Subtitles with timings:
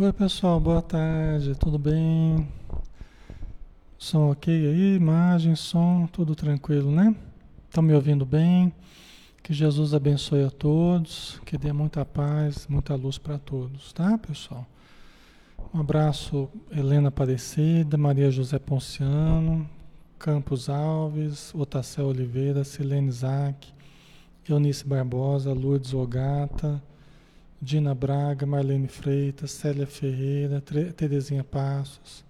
[0.00, 2.46] Oi pessoal, boa tarde, tudo bem?
[3.98, 4.94] Som ok aí?
[4.94, 7.16] Imagem, som, tudo tranquilo, né?
[7.66, 8.72] Estão me ouvindo bem?
[9.42, 14.64] Que Jesus abençoe a todos, que dê muita paz, muita luz para todos, tá pessoal?
[15.74, 19.68] Um abraço, Helena Aparecida, Maria José Ponciano,
[20.16, 23.74] Campos Alves, Otacel Oliveira, Silene Isaac,
[24.48, 26.80] Eunice Barbosa, Lourdes Ogata,
[27.60, 30.62] Dina Braga, Marlene Freitas, Célia Ferreira,
[30.96, 32.24] Terezinha Passos,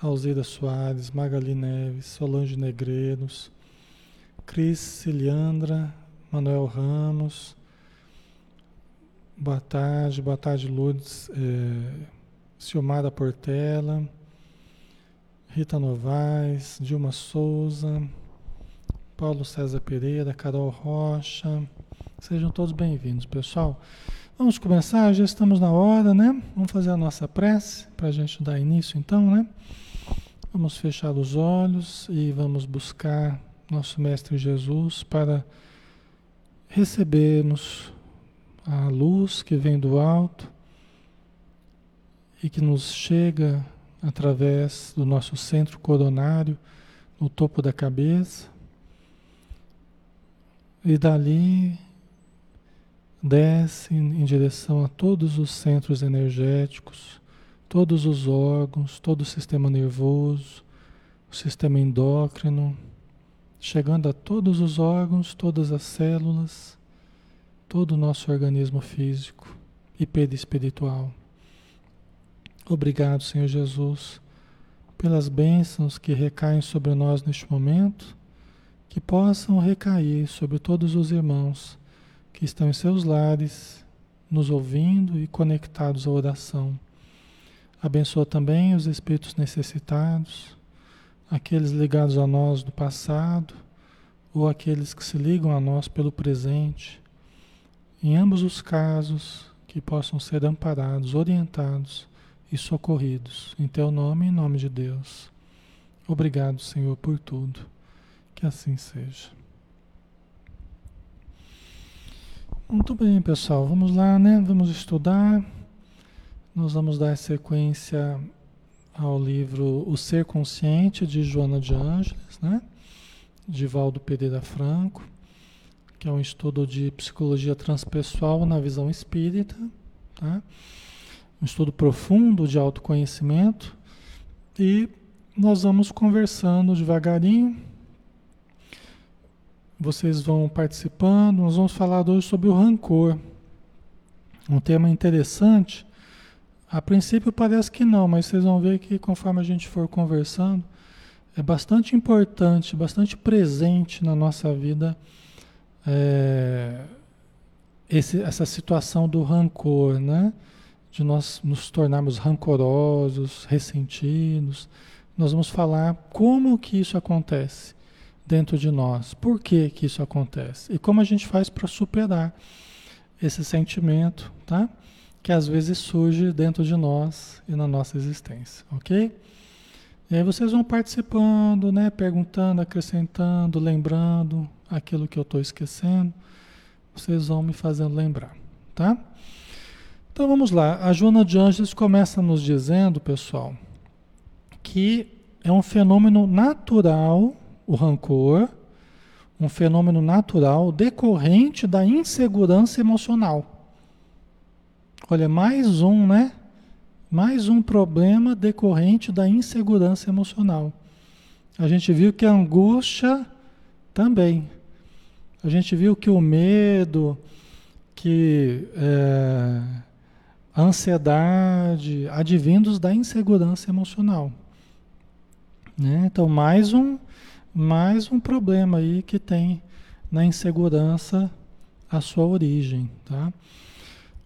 [0.00, 3.50] Alzira Soares, Magali Neves, Solange Negreiros,
[4.44, 5.94] Cris Ciliandra,
[6.30, 7.56] Manuel Ramos,
[9.34, 12.06] boa tarde, boa tarde Lourdes, é,
[12.58, 14.06] Ciomara Portela,
[15.48, 18.06] Rita Novaes, Dilma Souza,
[19.16, 21.66] Paulo César Pereira, Carol Rocha,
[22.20, 23.80] sejam todos bem-vindos, pessoal.
[24.38, 26.40] Vamos começar, já estamos na hora, né?
[26.54, 29.44] Vamos fazer a nossa prece para a gente dar início então, né?
[30.52, 35.44] Vamos fechar os olhos e vamos buscar nosso Mestre Jesus para
[36.68, 37.92] recebermos
[38.64, 40.48] a luz que vem do alto
[42.40, 43.66] e que nos chega
[44.00, 46.56] através do nosso centro coronário,
[47.20, 48.46] no topo da cabeça.
[50.84, 51.87] E dali
[53.28, 57.20] desce em direção a todos os centros energéticos,
[57.68, 60.64] todos os órgãos, todo o sistema nervoso,
[61.30, 62.76] o sistema endócrino,
[63.60, 66.78] chegando a todos os órgãos, todas as células,
[67.68, 69.54] todo o nosso organismo físico
[70.00, 71.12] e perispiritual.
[72.66, 74.20] Obrigado, Senhor Jesus,
[74.96, 78.16] pelas bênçãos que recaem sobre nós neste momento,
[78.88, 81.78] que possam recair sobre todos os irmãos
[82.32, 83.84] que estão em seus lares,
[84.30, 86.78] nos ouvindo e conectados à oração.
[87.82, 90.56] Abençoa também os espíritos necessitados,
[91.30, 93.54] aqueles ligados a nós do passado
[94.34, 97.00] ou aqueles que se ligam a nós pelo presente.
[98.02, 102.08] Em ambos os casos, que possam ser amparados, orientados
[102.50, 103.54] e socorridos.
[103.58, 105.30] Em teu nome e em nome de Deus.
[106.06, 107.60] Obrigado, Senhor, por tudo.
[108.34, 109.37] Que assim seja.
[112.70, 113.66] Muito bem, pessoal.
[113.66, 114.44] Vamos lá, né?
[114.46, 115.42] Vamos estudar.
[116.54, 118.20] Nós vamos dar sequência
[118.92, 122.60] ao livro O Ser Consciente de Joana de Ângeles, né?
[123.48, 125.02] De Valdo Pereira Franco,
[125.98, 129.56] que é um estudo de psicologia transpessoal na visão espírita,
[130.16, 130.42] tá?
[131.40, 133.74] Um estudo profundo de autoconhecimento
[134.58, 134.90] e
[135.34, 137.56] nós vamos conversando devagarinho
[139.78, 141.38] vocês vão participando.
[141.38, 143.16] Nós vamos falar hoje sobre o rancor.
[144.50, 145.86] Um tema interessante.
[146.70, 150.64] A princípio parece que não, mas vocês vão ver que conforme a gente for conversando,
[151.36, 154.96] é bastante importante, bastante presente na nossa vida
[155.86, 156.80] é,
[157.88, 160.32] esse, essa situação do rancor, né?
[160.90, 164.68] De nós nos tornarmos rancorosos, ressentidos.
[165.16, 167.77] Nós vamos falar como que isso acontece
[168.28, 169.14] dentro de nós.
[169.14, 170.72] Por que, que isso acontece?
[170.72, 172.38] E como a gente faz para superar
[173.20, 174.68] esse sentimento, tá?
[175.22, 179.10] Que às vezes surge dentro de nós e na nossa existência, ok?
[180.10, 181.88] E aí vocês vão participando, né?
[181.90, 186.12] Perguntando, acrescentando, lembrando aquilo que eu estou esquecendo.
[186.94, 188.36] Vocês vão me fazendo lembrar,
[188.74, 188.96] tá?
[190.12, 190.84] Então vamos lá.
[190.84, 193.54] A Joana de Anjos começa nos dizendo, pessoal,
[194.62, 195.06] que
[195.42, 197.34] é um fenômeno natural
[197.68, 198.48] o rancor,
[199.38, 203.74] um fenômeno natural decorrente da insegurança emocional.
[205.08, 206.32] Olha, mais um, né?
[207.10, 210.72] Mais um problema decorrente da insegurança emocional.
[211.58, 213.26] A gente viu que a angústia
[213.92, 214.48] também.
[215.44, 217.18] A gente viu que o medo,
[217.94, 219.60] que é,
[220.54, 224.32] a ansiedade, advindos da insegurança emocional.
[225.76, 226.04] Né?
[226.06, 226.98] Então, mais um,
[227.60, 229.60] mais um problema aí que tem
[230.12, 231.28] na insegurança
[231.90, 233.32] a sua origem, tá?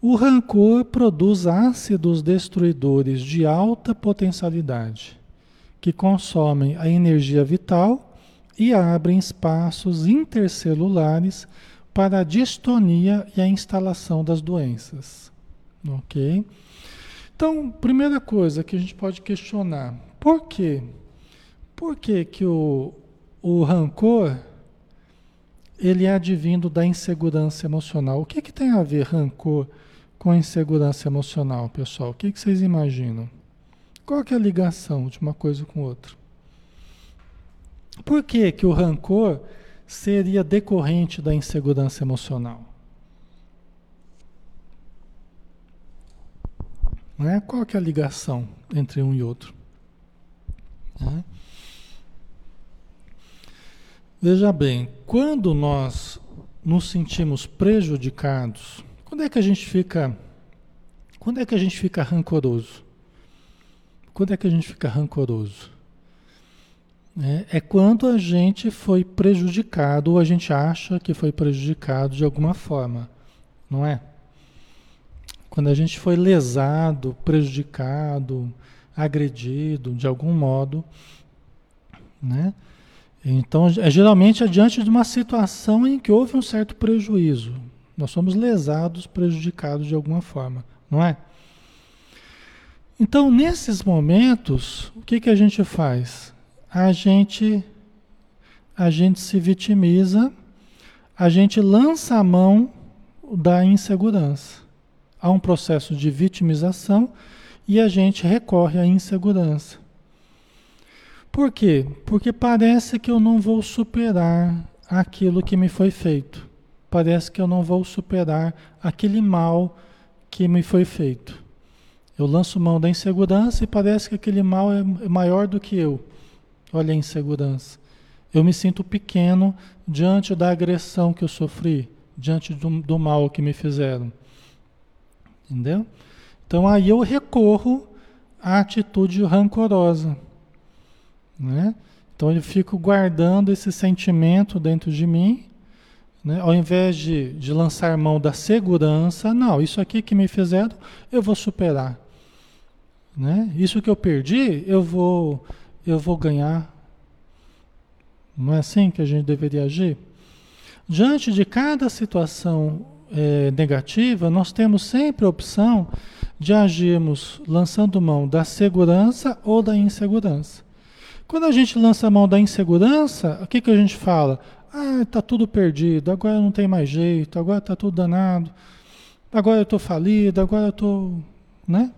[0.02, 5.18] O rancor produz ácidos destruidores de alta potencialidade,
[5.80, 8.14] que consomem a energia vital
[8.58, 11.48] e abrem espaços intercelulares
[11.94, 15.32] para a distonia e a instalação das doenças.
[15.88, 16.44] Ok?
[17.34, 20.82] Então, primeira coisa que a gente pode questionar: por quê?
[21.74, 22.92] Por que, que o,
[23.42, 24.38] o rancor
[25.78, 28.20] ele é advindo da insegurança emocional.
[28.20, 29.66] O que, que tem a ver rancor
[30.16, 32.10] com a insegurança emocional, pessoal?
[32.10, 33.28] O que, que vocês imaginam?
[34.06, 36.14] Qual que é a ligação de uma coisa com outra?
[38.04, 39.40] Por que, que o rancor
[39.86, 42.62] seria decorrente da insegurança emocional?
[47.18, 47.40] Né?
[47.40, 49.52] Qual que é a ligação entre um e outro?
[51.00, 51.24] Né?
[54.24, 56.20] Veja bem, quando nós
[56.64, 60.16] nos sentimos prejudicados, quando é que a gente fica
[61.18, 62.84] quando é que a gente fica rancoroso?
[64.14, 65.72] Quando é que a gente fica rancoroso?
[67.20, 72.24] É, é quando a gente foi prejudicado ou a gente acha que foi prejudicado de
[72.24, 73.10] alguma forma,
[73.68, 74.00] não é?
[75.50, 78.54] Quando a gente foi lesado, prejudicado,
[78.96, 80.84] agredido de algum modo,
[82.22, 82.54] né?
[83.24, 87.54] Então, é geralmente é diante de uma situação em que houve um certo prejuízo.
[87.96, 91.16] Nós somos lesados, prejudicados de alguma forma, não é?
[92.98, 96.32] Então, nesses momentos, o que, que a gente faz?
[96.70, 97.62] A gente,
[98.76, 100.32] a gente se vitimiza,
[101.16, 102.70] a gente lança a mão
[103.36, 104.62] da insegurança.
[105.20, 107.10] Há um processo de vitimização
[107.66, 109.81] e a gente recorre à insegurança.
[111.32, 111.86] Por quê?
[112.04, 114.54] Porque parece que eu não vou superar
[114.86, 116.46] aquilo que me foi feito.
[116.90, 119.78] Parece que eu não vou superar aquele mal
[120.30, 121.42] que me foi feito.
[122.18, 125.98] Eu lanço mão da insegurança e parece que aquele mal é maior do que eu.
[126.70, 127.78] Olha a insegurança.
[128.32, 129.54] Eu me sinto pequeno
[129.88, 134.12] diante da agressão que eu sofri, diante do, do mal que me fizeram.
[135.50, 135.86] Entendeu?
[136.46, 137.88] Então aí eu recorro
[138.38, 140.14] à atitude rancorosa.
[141.42, 141.74] Né?
[142.14, 145.44] Então eu fico guardando esse sentimento dentro de mim,
[146.24, 146.40] né?
[146.40, 150.70] ao invés de, de lançar mão da segurança, não, isso aqui que me fizeram,
[151.10, 151.98] eu vou superar.
[153.16, 153.52] Né?
[153.56, 155.44] Isso que eu perdi, eu vou,
[155.84, 156.72] eu vou ganhar.
[158.36, 159.96] Não é assim que a gente deveria agir?
[160.88, 165.88] Diante de cada situação é, negativa, nós temos sempre a opção
[166.38, 170.62] de agirmos lançando mão da segurança ou da insegurança.
[171.32, 174.38] Quando a gente lança a mão da insegurança, o que, que a gente fala?
[174.70, 178.50] Ah, está tudo perdido, agora não tem mais jeito, agora está tudo danado,
[179.32, 181.24] agora eu estou falido, agora eu estou.
[181.66, 181.90] Né?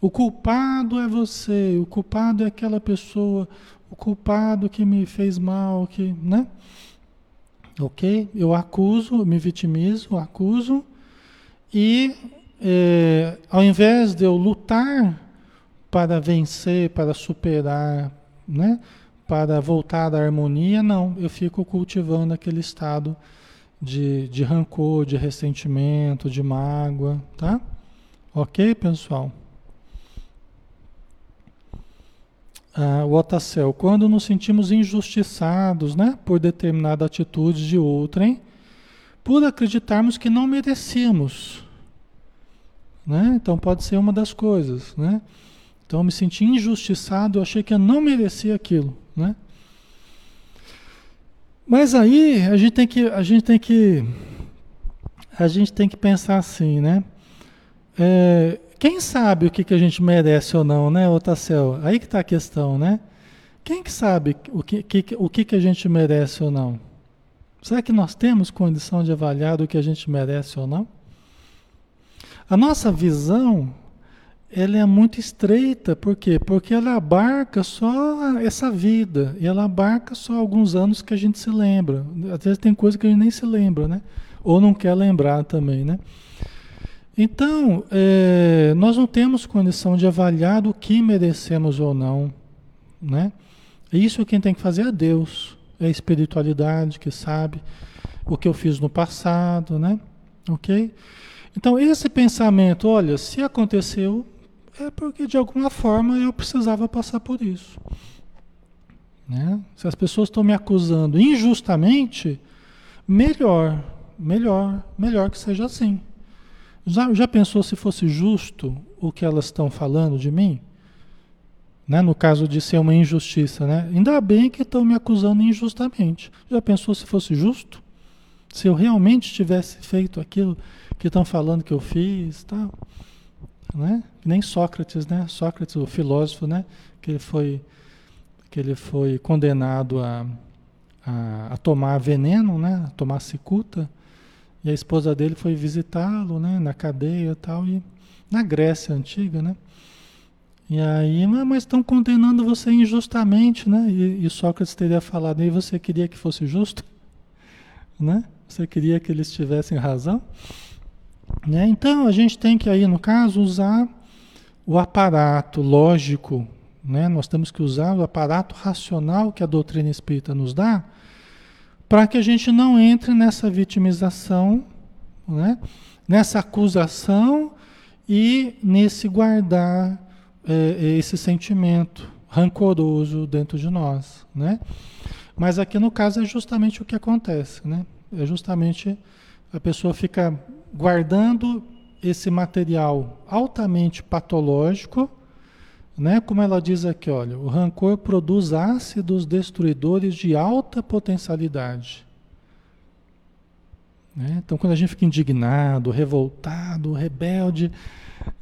[0.00, 3.48] O culpado é você, o culpado é aquela pessoa,
[3.88, 6.12] o culpado que me fez mal, que.
[6.20, 6.44] Né?
[7.78, 8.28] Ok?
[8.34, 10.84] Eu acuso, me vitimizo, acuso,
[11.72, 12.12] e
[12.60, 15.16] é, ao invés de eu lutar
[15.88, 18.17] para vencer, para superar,
[18.48, 18.80] né?
[19.26, 21.14] Para voltar à harmonia, não.
[21.18, 23.14] Eu fico cultivando aquele estado
[23.80, 27.60] de, de rancor, de ressentimento, de mágoa, tá?
[28.34, 29.30] Ok, pessoal?
[32.74, 36.18] Ah, o Otacel, quando nos sentimos injustiçados, né?
[36.24, 38.40] Por determinada atitude de outrem,
[39.24, 41.64] por acreditarmos que não merecíamos,
[43.06, 43.32] né?
[43.34, 45.20] Então pode ser uma das coisas, né?
[45.88, 49.34] Então eu me senti injustiçado, eu achei que eu não merecia aquilo, né?
[51.66, 54.04] Mas aí a gente tem que a gente tem que
[55.38, 57.02] a gente tem que pensar assim, né?
[57.98, 61.80] É, quem sabe o que, que a gente merece ou não, né, Otacel?
[61.82, 63.00] Aí que está a questão, né?
[63.64, 66.78] Quem que sabe o que, que, o que, que a gente merece ou não?
[67.62, 70.86] Será que nós temos condição de avaliar o que a gente merece ou não?
[72.46, 73.72] A nossa visão
[74.50, 76.38] ela é muito estreita, por quê?
[76.38, 81.38] Porque ela abarca só essa vida, e ela abarca só alguns anos que a gente
[81.38, 82.04] se lembra.
[82.32, 84.00] Às vezes tem coisa que a gente nem se lembra, né?
[84.42, 85.98] Ou não quer lembrar também, né?
[87.16, 92.32] Então, é, nós não temos condição de avaliar o que merecemos ou não,
[93.02, 93.32] né?
[93.92, 97.60] Isso quem tem que fazer é Deus, é a espiritualidade que sabe
[98.24, 99.98] o que eu fiz no passado, né?
[100.48, 100.94] Ok?
[101.56, 104.24] Então, esse pensamento, olha, se aconteceu,
[104.80, 107.78] é porque de alguma forma eu precisava passar por isso.
[109.28, 109.60] Né?
[109.76, 112.40] Se as pessoas estão me acusando injustamente,
[113.06, 113.82] melhor,
[114.18, 116.00] melhor, melhor que seja assim.
[116.86, 120.60] Já, já pensou se fosse justo o que elas estão falando de mim?
[121.86, 122.00] Né?
[122.00, 123.90] No caso de ser uma injustiça, né?
[123.92, 126.30] Ainda bem que estão me acusando injustamente.
[126.50, 127.82] Já pensou se fosse justo?
[128.52, 130.56] Se eu realmente tivesse feito aquilo
[130.98, 132.68] que estão falando que eu fiz, tal.
[132.68, 132.78] Tá?
[133.78, 134.02] Né?
[134.24, 135.26] Nem Sócrates, né?
[135.28, 136.64] Sócrates, o filósofo, né?
[137.00, 137.60] Que ele foi,
[138.50, 140.26] que ele foi condenado a,
[141.06, 142.84] a, a tomar veneno, né?
[142.86, 143.88] A tomar cicuta.
[144.64, 147.82] E a esposa dele foi visitá-lo, né, na cadeia e tal, e
[148.30, 149.56] na Grécia antiga, né?
[150.68, 153.86] E aí, mas estão condenando você injustamente, né?
[153.88, 156.84] E, e Sócrates teria falado, e você queria que fosse justo?
[158.00, 158.22] Né?
[158.46, 160.22] Você queria que eles tivessem razão?
[161.46, 161.66] Né?
[161.68, 163.88] Então, a gente tem que aí, no caso, usar
[164.66, 166.46] o aparato lógico,
[166.84, 167.08] né?
[167.08, 170.84] Nós temos que usar o aparato racional que a doutrina espírita nos dá,
[171.88, 174.64] para que a gente não entre nessa vitimização,
[175.26, 175.58] né?
[176.08, 177.52] nessa acusação
[178.08, 180.02] e nesse guardar
[180.46, 184.58] é, esse sentimento rancoroso dentro de nós, né?
[185.36, 187.86] Mas aqui no caso é justamente o que acontece, né?
[188.16, 188.98] É justamente
[189.52, 190.38] a pessoa fica
[190.72, 191.62] guardando
[192.02, 195.10] esse material altamente patológico,
[195.96, 196.20] né?
[196.20, 202.06] Como ela diz aqui, olha, o rancor produz ácidos destruidores de alta potencialidade.
[204.14, 204.42] Né?
[204.44, 207.72] Então, quando a gente fica indignado, revoltado, rebelde,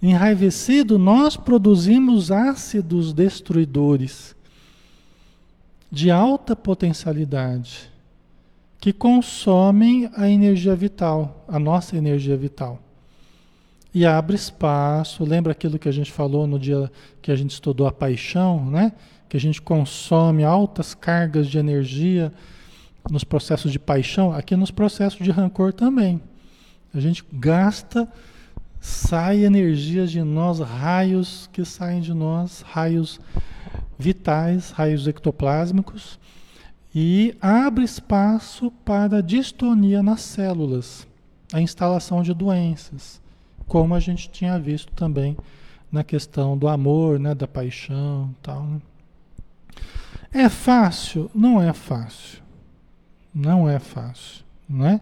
[0.02, 4.34] enraivecido, nós produzimos ácidos destruidores
[5.90, 7.90] de alta potencialidade
[8.80, 12.80] que consomem a energia vital, a nossa energia vital.
[13.92, 16.92] E abre espaço, lembra aquilo que a gente falou no dia
[17.22, 18.92] que a gente estudou a paixão, né?
[19.28, 22.30] Que a gente consome altas cargas de energia
[23.10, 26.20] nos processos de paixão, aqui nos processos de rancor também.
[26.92, 28.06] A gente gasta,
[28.80, 33.18] sai energias de nós, raios que saem de nós, raios
[33.98, 36.18] vitais, raios ectoplásmicos,
[36.98, 41.06] e abre espaço para distonia nas células,
[41.52, 43.20] a instalação de doenças,
[43.66, 45.36] como a gente tinha visto também
[45.92, 48.62] na questão do amor, né, da paixão, tal.
[48.64, 48.80] Né?
[50.32, 51.30] É fácil?
[51.34, 52.42] Não é fácil.
[53.34, 55.00] Não é fácil, não é?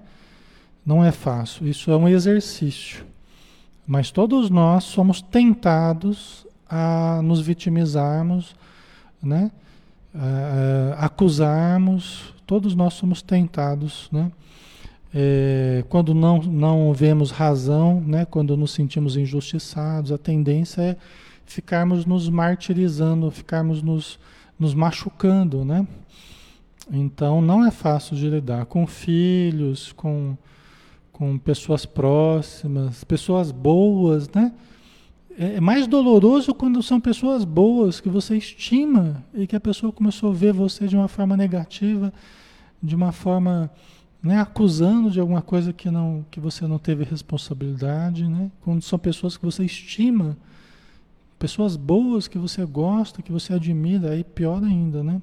[0.84, 1.68] Não é fácil.
[1.68, 3.06] Isso é um exercício.
[3.86, 8.56] Mas todos nós somos tentados a nos vitimizarmos,
[9.22, 9.52] né?
[10.14, 12.35] A, acusarmos.
[12.47, 14.30] Todos nós somos tentados, né?
[15.16, 18.25] É, quando não, não vemos razão, né?
[18.25, 20.97] quando nos sentimos injustiçados, a tendência é
[21.47, 24.18] ficarmos nos martirizando, ficarmos nos,
[24.59, 25.87] nos machucando, né?
[26.90, 30.37] Então não é fácil de lidar com filhos, com,
[31.12, 34.52] com pessoas próximas, pessoas boas, né?
[35.36, 39.92] É, é mais doloroso quando são pessoas boas que você estima e que a pessoa
[39.92, 42.12] começou a ver você de uma forma negativa,
[42.82, 43.70] de uma forma
[44.22, 48.50] né, acusando de alguma coisa que não que você não teve responsabilidade, né?
[48.62, 50.36] Quando são pessoas que você estima,
[51.38, 55.20] pessoas boas que você gosta, que você admira, aí pior ainda, né?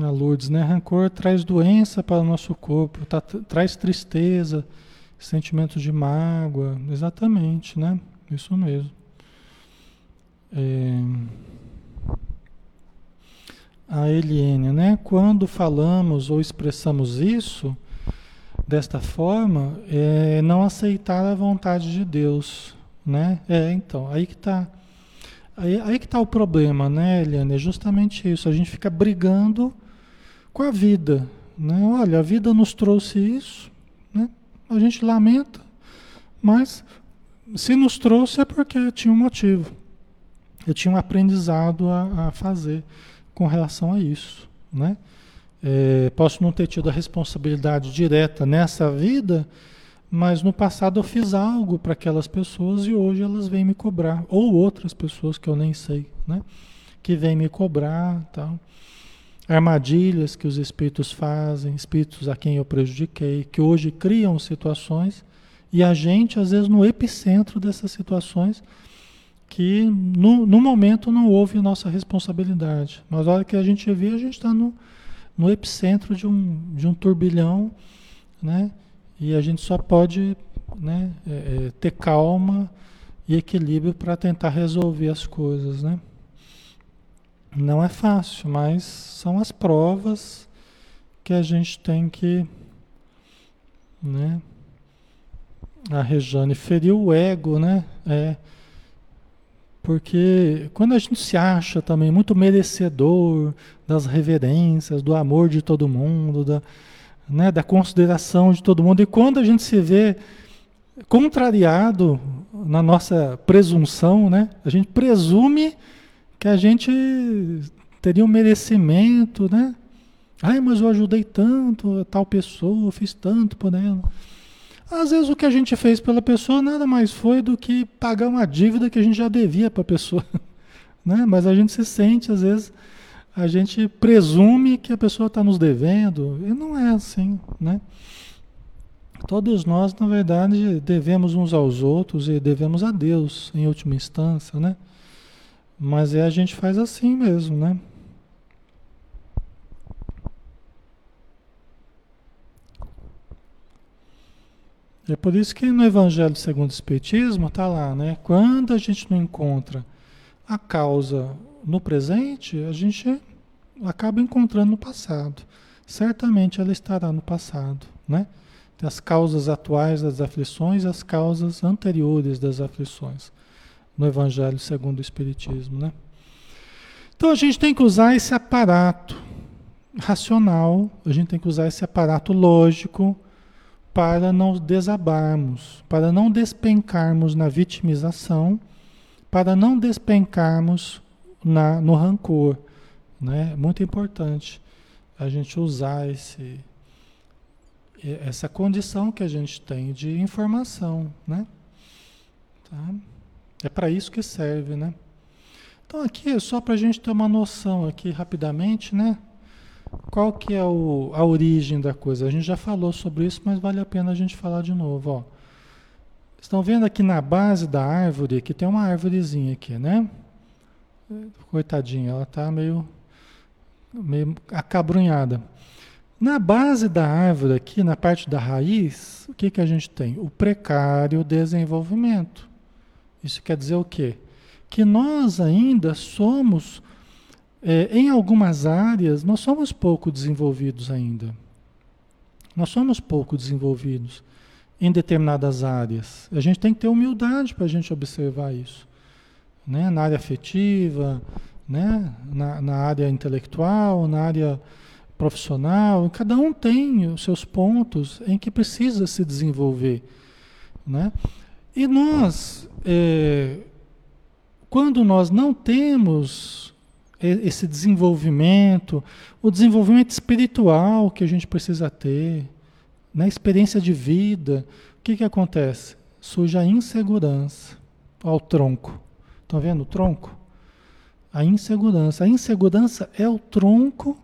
[0.00, 0.62] A Lourdes, né?
[0.62, 4.64] Rancor traz doença para o nosso corpo, tá, traz tristeza,
[5.18, 6.80] sentimentos de mágoa.
[6.90, 7.98] Exatamente, né?
[8.30, 8.90] Isso mesmo.
[10.52, 11.02] É...
[13.88, 14.98] A Eliane, né?
[15.02, 17.76] Quando falamos ou expressamos isso
[18.66, 23.40] desta forma, é não aceitar a vontade de Deus, né?
[23.48, 24.68] É, então, aí que está
[25.60, 27.56] Aí, aí que está o problema, né, Eliane?
[27.56, 28.48] É justamente isso.
[28.48, 29.74] A gente fica brigando
[30.52, 31.28] com a vida.
[31.58, 31.82] Né?
[31.82, 33.68] Olha, a vida nos trouxe isso?
[34.68, 35.60] A gente lamenta,
[36.42, 36.84] mas
[37.56, 39.72] se nos trouxe é porque tinha um motivo.
[40.66, 42.84] Eu tinha um aprendizado a, a fazer
[43.34, 44.48] com relação a isso.
[44.72, 44.96] Né?
[45.62, 49.48] É, posso não ter tido a responsabilidade direta nessa vida,
[50.10, 54.24] mas no passado eu fiz algo para aquelas pessoas e hoje elas vêm me cobrar,
[54.28, 56.42] ou outras pessoas que eu nem sei, né?
[57.02, 58.58] que vêm me cobrar, tal
[59.48, 65.24] armadilhas que os espíritos fazem, espíritos a quem eu prejudiquei, que hoje criam situações
[65.72, 68.62] e a gente, às vezes, no epicentro dessas situações
[69.48, 73.02] que no, no momento não houve nossa responsabilidade.
[73.08, 74.74] Mas a hora que a gente vê, a gente está no,
[75.36, 77.70] no epicentro de um, de um turbilhão,
[78.42, 78.70] né?
[79.18, 80.36] E a gente só pode
[80.76, 82.70] né, é, é, ter calma
[83.26, 85.98] e equilíbrio para tentar resolver as coisas, né?
[87.56, 90.48] Não é fácil, mas são as provas
[91.24, 92.46] que a gente tem que.
[94.02, 94.40] Né?
[95.90, 97.84] A Rejane feriu o ego, né?
[98.06, 98.36] É.
[99.82, 103.54] Porque quando a gente se acha também muito merecedor
[103.86, 106.62] das reverências, do amor de todo mundo, da,
[107.28, 110.16] né, da consideração de todo mundo, e quando a gente se vê
[111.08, 112.20] contrariado
[112.52, 115.74] na nossa presunção, né, a gente presume
[116.38, 116.90] que a gente
[118.00, 119.74] teria um merecimento, né?
[120.40, 124.02] Ai, mas eu ajudei tanto a tal pessoa, fiz tanto por ela.
[124.90, 128.28] Às vezes o que a gente fez pela pessoa nada mais foi do que pagar
[128.28, 130.24] uma dívida que a gente já devia para a pessoa.
[131.06, 131.24] Né?
[131.24, 132.70] Mas a gente se sente, às vezes,
[133.34, 137.40] a gente presume que a pessoa está nos devendo, e não é assim.
[137.58, 137.80] Né?
[139.26, 144.60] Todos nós, na verdade, devemos uns aos outros e devemos a Deus, em última instância.
[144.60, 144.76] Né?
[145.78, 147.78] Mas é a gente faz assim mesmo, né?
[155.08, 158.18] É por isso que no Evangelho segundo o Espiritismo está lá, né?
[158.22, 159.86] Quando a gente não encontra
[160.46, 163.20] a causa no presente, a gente
[163.84, 165.42] acaba encontrando no passado.
[165.86, 168.26] Certamente ela estará no passado, né?
[168.82, 173.32] As causas atuais das aflições as causas anteriores das aflições
[173.98, 175.92] no Evangelho segundo o Espiritismo, né?
[177.16, 179.20] Então a gente tem que usar esse aparato
[179.98, 183.16] racional, a gente tem que usar esse aparato lógico
[183.92, 188.60] para não desabarmos, para não despencarmos na vitimização,
[189.28, 191.02] para não despencarmos
[191.44, 192.56] na, no rancor.
[193.20, 193.56] Né?
[193.56, 194.62] Muito importante
[195.18, 196.60] a gente usar esse,
[198.24, 201.12] essa condição que a gente tem de informação.
[201.26, 201.44] Né?
[202.70, 202.94] Tá?
[203.62, 204.76] É para isso que serve.
[204.76, 204.94] Né?
[205.86, 209.18] Então aqui é só para a gente ter uma noção aqui rapidamente, né?
[210.10, 212.26] Qual que é o, a origem da coisa?
[212.26, 215.10] A gente já falou sobre isso, mas vale a pena a gente falar de novo.
[215.10, 215.22] Ó.
[216.40, 220.08] Estão vendo aqui na base da árvore, que tem uma árvorezinha aqui, né?
[221.50, 222.86] Coitadinha, ela está meio,
[223.92, 225.42] meio acabrunhada.
[226.20, 230.18] Na base da árvore aqui, na parte da raiz, o que, que a gente tem?
[230.18, 232.47] O precário desenvolvimento.
[233.22, 234.16] Isso quer dizer o quê?
[234.70, 236.82] Que nós ainda somos
[237.62, 241.34] é, em algumas áreas, nós somos pouco desenvolvidos ainda.
[242.54, 244.22] Nós somos pouco desenvolvidos
[244.80, 246.28] em determinadas áreas.
[246.32, 248.86] A gente tem que ter humildade para a gente observar isso.
[249.66, 249.90] Né?
[249.90, 251.20] Na área afetiva,
[251.68, 252.14] né?
[252.32, 254.60] na, na área intelectual, na área
[255.16, 256.08] profissional.
[256.10, 260.02] Cada um tem os seus pontos em que precisa se desenvolver.
[260.86, 261.12] Né?
[261.78, 263.58] E nós, é,
[264.68, 266.74] quando nós não temos
[267.20, 269.00] esse desenvolvimento,
[269.40, 272.50] o desenvolvimento espiritual que a gente precisa ter,
[273.14, 273.28] na né?
[273.28, 274.66] experiência de vida,
[274.98, 275.94] o que, que acontece?
[276.20, 277.76] Surge a insegurança
[278.24, 279.00] ao tronco.
[279.42, 280.36] Estão vendo o tronco?
[281.32, 282.24] A insegurança.
[282.24, 284.18] A insegurança é o tronco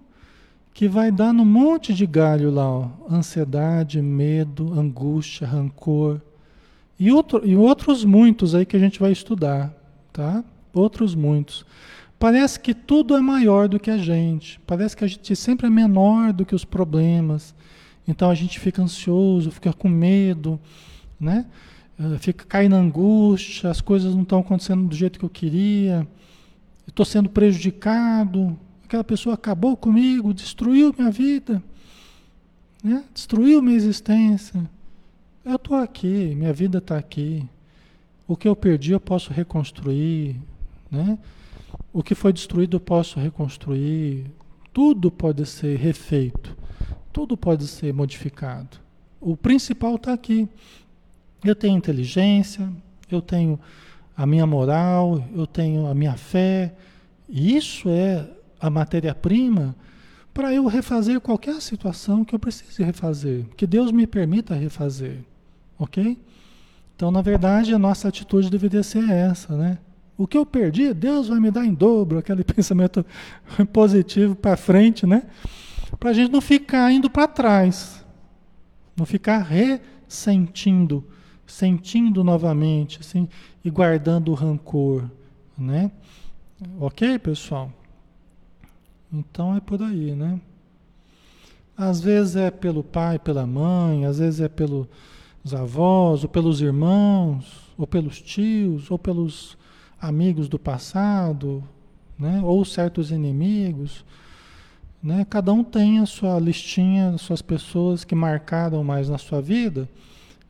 [0.72, 2.88] que vai dar no monte de galho lá, ó.
[3.08, 6.20] ansiedade, medo, angústia, rancor
[6.98, 9.74] e, outro, e outros muitos aí que a gente vai estudar,
[10.12, 10.44] tá?
[10.72, 11.64] Outros muitos.
[12.18, 15.70] Parece que tudo é maior do que a gente, parece que a gente sempre é
[15.70, 17.54] menor do que os problemas.
[18.07, 20.61] Então a gente fica ansioso, fica com medo,
[21.18, 21.46] né?
[21.98, 26.07] Eh, fica cai na angústia, as coisas não estão acontecendo do jeito que eu queria,
[26.87, 31.62] estou sendo prejudicado, aquela pessoa acabou comigo, destruiu minha vida,
[32.83, 33.04] né?
[33.12, 34.68] destruiu minha existência.
[35.44, 37.46] Eu estou aqui, minha vida está aqui.
[38.26, 40.37] O que eu perdi eu posso reconstruir,
[40.90, 41.18] né?
[41.92, 44.24] O que foi destruído eu posso reconstruir.
[44.72, 46.57] Tudo pode ser refeito.
[47.12, 48.78] Tudo pode ser modificado.
[49.20, 50.48] O principal está aqui.
[51.44, 52.72] Eu tenho inteligência,
[53.11, 53.61] eu tenho
[54.16, 56.74] a minha moral, eu tenho a minha fé.
[57.28, 58.26] E isso é
[58.59, 59.76] a matéria-prima
[60.33, 63.44] para eu refazer qualquer situação que eu precise refazer.
[63.59, 65.18] Que Deus me permita refazer.
[65.78, 66.18] Ok?
[66.96, 69.78] Então, na verdade, a nossa atitude deveria ser essa, né?
[70.16, 73.04] O que eu perdi, Deus vai me dar em dobro, aquele pensamento
[73.72, 75.24] positivo para frente, né?
[75.98, 78.04] Para a gente não ficar indo para trás,
[78.96, 81.04] não ficar ressentindo,
[81.46, 83.28] sentindo novamente, assim,
[83.64, 85.04] e guardando o rancor,
[85.58, 85.90] né?
[86.78, 87.72] Ok, pessoal?
[89.12, 90.40] Então é por aí, né?
[91.76, 94.48] Às vezes é pelo pai, pela mãe, às vezes é
[95.44, 99.59] pelos avós, ou pelos irmãos, ou pelos tios, ou pelos
[100.00, 101.62] amigos do passado,
[102.18, 102.40] né?
[102.42, 104.04] ou certos inimigos.
[105.02, 105.26] Né?
[105.28, 109.87] Cada um tem a sua listinha, suas pessoas que marcaram mais na sua vida